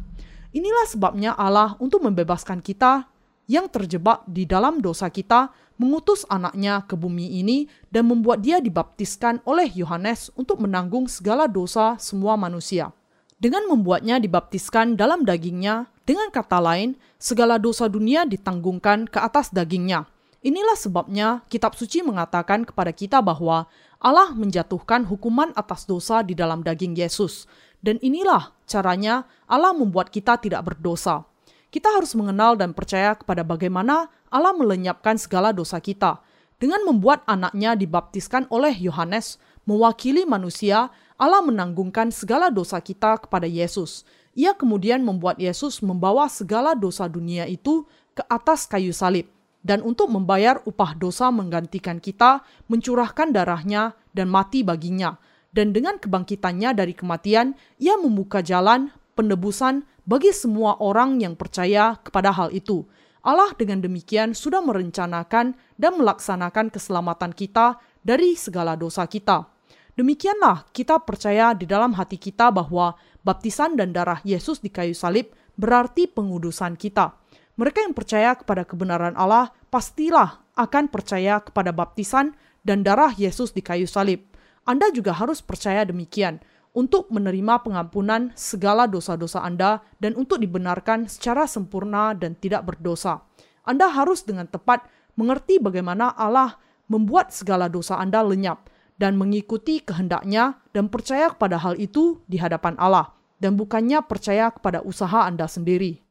Inilah 0.57 0.89
sebabnya 0.89 1.37
Allah 1.37 1.77
untuk 1.77 2.05
membebaskan 2.09 2.65
kita 2.65 3.09
yang 3.51 3.69
terjebak 3.69 4.25
di 4.25 4.49
dalam 4.49 4.81
dosa 4.81 5.13
kita 5.13 5.53
mengutus 5.81 6.29
anaknya 6.29 6.85
ke 6.85 6.93
bumi 6.93 7.41
ini 7.41 7.65
dan 7.89 8.05
membuat 8.05 8.45
dia 8.45 8.61
dibaptiskan 8.61 9.41
oleh 9.49 9.65
Yohanes 9.73 10.29
untuk 10.37 10.61
menanggung 10.61 11.09
segala 11.09 11.49
dosa 11.49 11.97
semua 11.97 12.37
manusia. 12.37 12.93
Dengan 13.41 13.65
membuatnya 13.65 14.21
dibaptiskan 14.21 15.01
dalam 15.01 15.25
dagingnya, 15.25 15.89
dengan 16.05 16.29
kata 16.29 16.61
lain, 16.61 17.01
segala 17.17 17.57
dosa 17.57 17.89
dunia 17.89 18.29
ditanggungkan 18.29 19.09
ke 19.09 19.17
atas 19.17 19.49
dagingnya. 19.49 20.05
Inilah 20.45 20.77
sebabnya 20.77 21.41
kitab 21.49 21.73
suci 21.73 22.05
mengatakan 22.05 22.69
kepada 22.69 22.93
kita 22.93 23.25
bahwa 23.25 23.65
Allah 23.97 24.37
menjatuhkan 24.37 25.09
hukuman 25.09 25.57
atas 25.57 25.89
dosa 25.89 26.21
di 26.21 26.37
dalam 26.37 26.61
daging 26.61 26.93
Yesus. 26.93 27.49
Dan 27.81 27.97
inilah 28.05 28.53
caranya 28.69 29.25
Allah 29.49 29.73
membuat 29.73 30.13
kita 30.13 30.37
tidak 30.37 30.61
berdosa. 30.69 31.25
Kita 31.73 31.89
harus 31.97 32.13
mengenal 32.13 32.61
dan 32.61 32.77
percaya 32.77 33.17
kepada 33.17 33.41
bagaimana 33.41 34.13
Allah 34.31 34.55
melenyapkan 34.55 35.19
segala 35.19 35.51
dosa 35.51 35.83
kita. 35.83 36.23
Dengan 36.61 36.87
membuat 36.87 37.27
anaknya 37.27 37.75
dibaptiskan 37.75 38.47
oleh 38.49 38.73
Yohanes, 38.73 39.43
mewakili 39.67 40.23
manusia, 40.25 40.89
Allah 41.21 41.45
menanggungkan 41.45 42.15
segala 42.15 42.49
dosa 42.49 42.81
kita 42.81 43.21
kepada 43.27 43.45
Yesus. 43.45 44.09
Ia 44.39 44.55
kemudian 44.55 45.03
membuat 45.03 45.43
Yesus 45.43 45.83
membawa 45.83 46.31
segala 46.31 46.79
dosa 46.79 47.11
dunia 47.11 47.45
itu 47.51 47.85
ke 48.15 48.23
atas 48.31 48.65
kayu 48.71 48.95
salib 48.95 49.27
dan 49.61 49.85
untuk 49.85 50.09
membayar 50.09 50.65
upah 50.65 50.97
dosa 50.97 51.29
menggantikan 51.29 52.01
kita, 52.01 52.41
mencurahkan 52.69 53.33
darahnya 53.33 53.93
dan 54.17 54.33
mati 54.33 54.65
baginya. 54.65 55.21
Dan 55.51 55.75
dengan 55.75 55.99
kebangkitannya 55.99 56.73
dari 56.73 56.95
kematian, 56.95 57.59
ia 57.77 57.99
membuka 57.99 58.41
jalan 58.41 58.95
penebusan 59.19 59.85
bagi 60.07 60.33
semua 60.33 60.79
orang 60.81 61.21
yang 61.21 61.35
percaya 61.37 61.99
kepada 62.01 62.33
hal 62.33 62.49
itu. 62.55 62.87
Allah 63.21 63.53
dengan 63.57 63.85
demikian 63.85 64.33
sudah 64.33 64.65
merencanakan 64.65 65.53
dan 65.77 65.93
melaksanakan 66.01 66.73
keselamatan 66.73 67.37
kita 67.37 67.77
dari 68.01 68.33
segala 68.33 68.81
dosa 68.81 69.05
kita. 69.05 69.45
Demikianlah 69.93 70.65
kita 70.73 70.97
percaya 71.05 71.53
di 71.53 71.69
dalam 71.69 71.93
hati 71.93 72.17
kita 72.17 72.49
bahwa 72.49 72.97
baptisan 73.21 73.77
dan 73.77 73.93
darah 73.93 74.25
Yesus 74.25 74.65
di 74.65 74.73
kayu 74.73 74.97
salib 74.97 75.37
berarti 75.61 76.09
pengudusan 76.09 76.81
kita. 76.81 77.13
Mereka 77.61 77.85
yang 77.85 77.93
percaya 77.93 78.33
kepada 78.33 78.65
kebenaran 78.65 79.13
Allah 79.21 79.53
pastilah 79.69 80.41
akan 80.57 80.89
percaya 80.89 81.45
kepada 81.45 81.77
baptisan 81.77 82.33
dan 82.65 82.81
darah 82.81 83.13
Yesus 83.13 83.53
di 83.53 83.61
kayu 83.61 83.85
salib. 83.85 84.25
Anda 84.65 84.89
juga 84.89 85.13
harus 85.13 85.45
percaya 85.45 85.85
demikian 85.85 86.41
untuk 86.71 87.11
menerima 87.11 87.67
pengampunan 87.67 88.31
segala 88.39 88.87
dosa-dosa 88.87 89.43
Anda 89.43 89.83
dan 89.99 90.15
untuk 90.15 90.39
dibenarkan 90.39 91.11
secara 91.11 91.51
sempurna 91.51 92.15
dan 92.15 92.39
tidak 92.39 92.67
berdosa. 92.67 93.27
Anda 93.67 93.91
harus 93.91 94.23
dengan 94.23 94.47
tepat 94.47 94.87
mengerti 95.19 95.59
bagaimana 95.59 96.15
Allah 96.15 96.57
membuat 96.87 97.35
segala 97.35 97.67
dosa 97.67 97.99
Anda 97.99 98.23
lenyap 98.23 98.71
dan 99.01 99.17
mengikuti 99.17 99.81
kehendaknya 99.81 100.61
dan 100.77 100.93
percaya 100.93 101.33
kepada 101.33 101.57
hal 101.59 101.79
itu 101.81 102.21
di 102.29 102.37
hadapan 102.39 102.77
Allah 102.79 103.15
dan 103.41 103.57
bukannya 103.57 104.05
percaya 104.05 104.53
kepada 104.53 104.85
usaha 104.85 105.25
Anda 105.25 105.49
sendiri. 105.49 106.10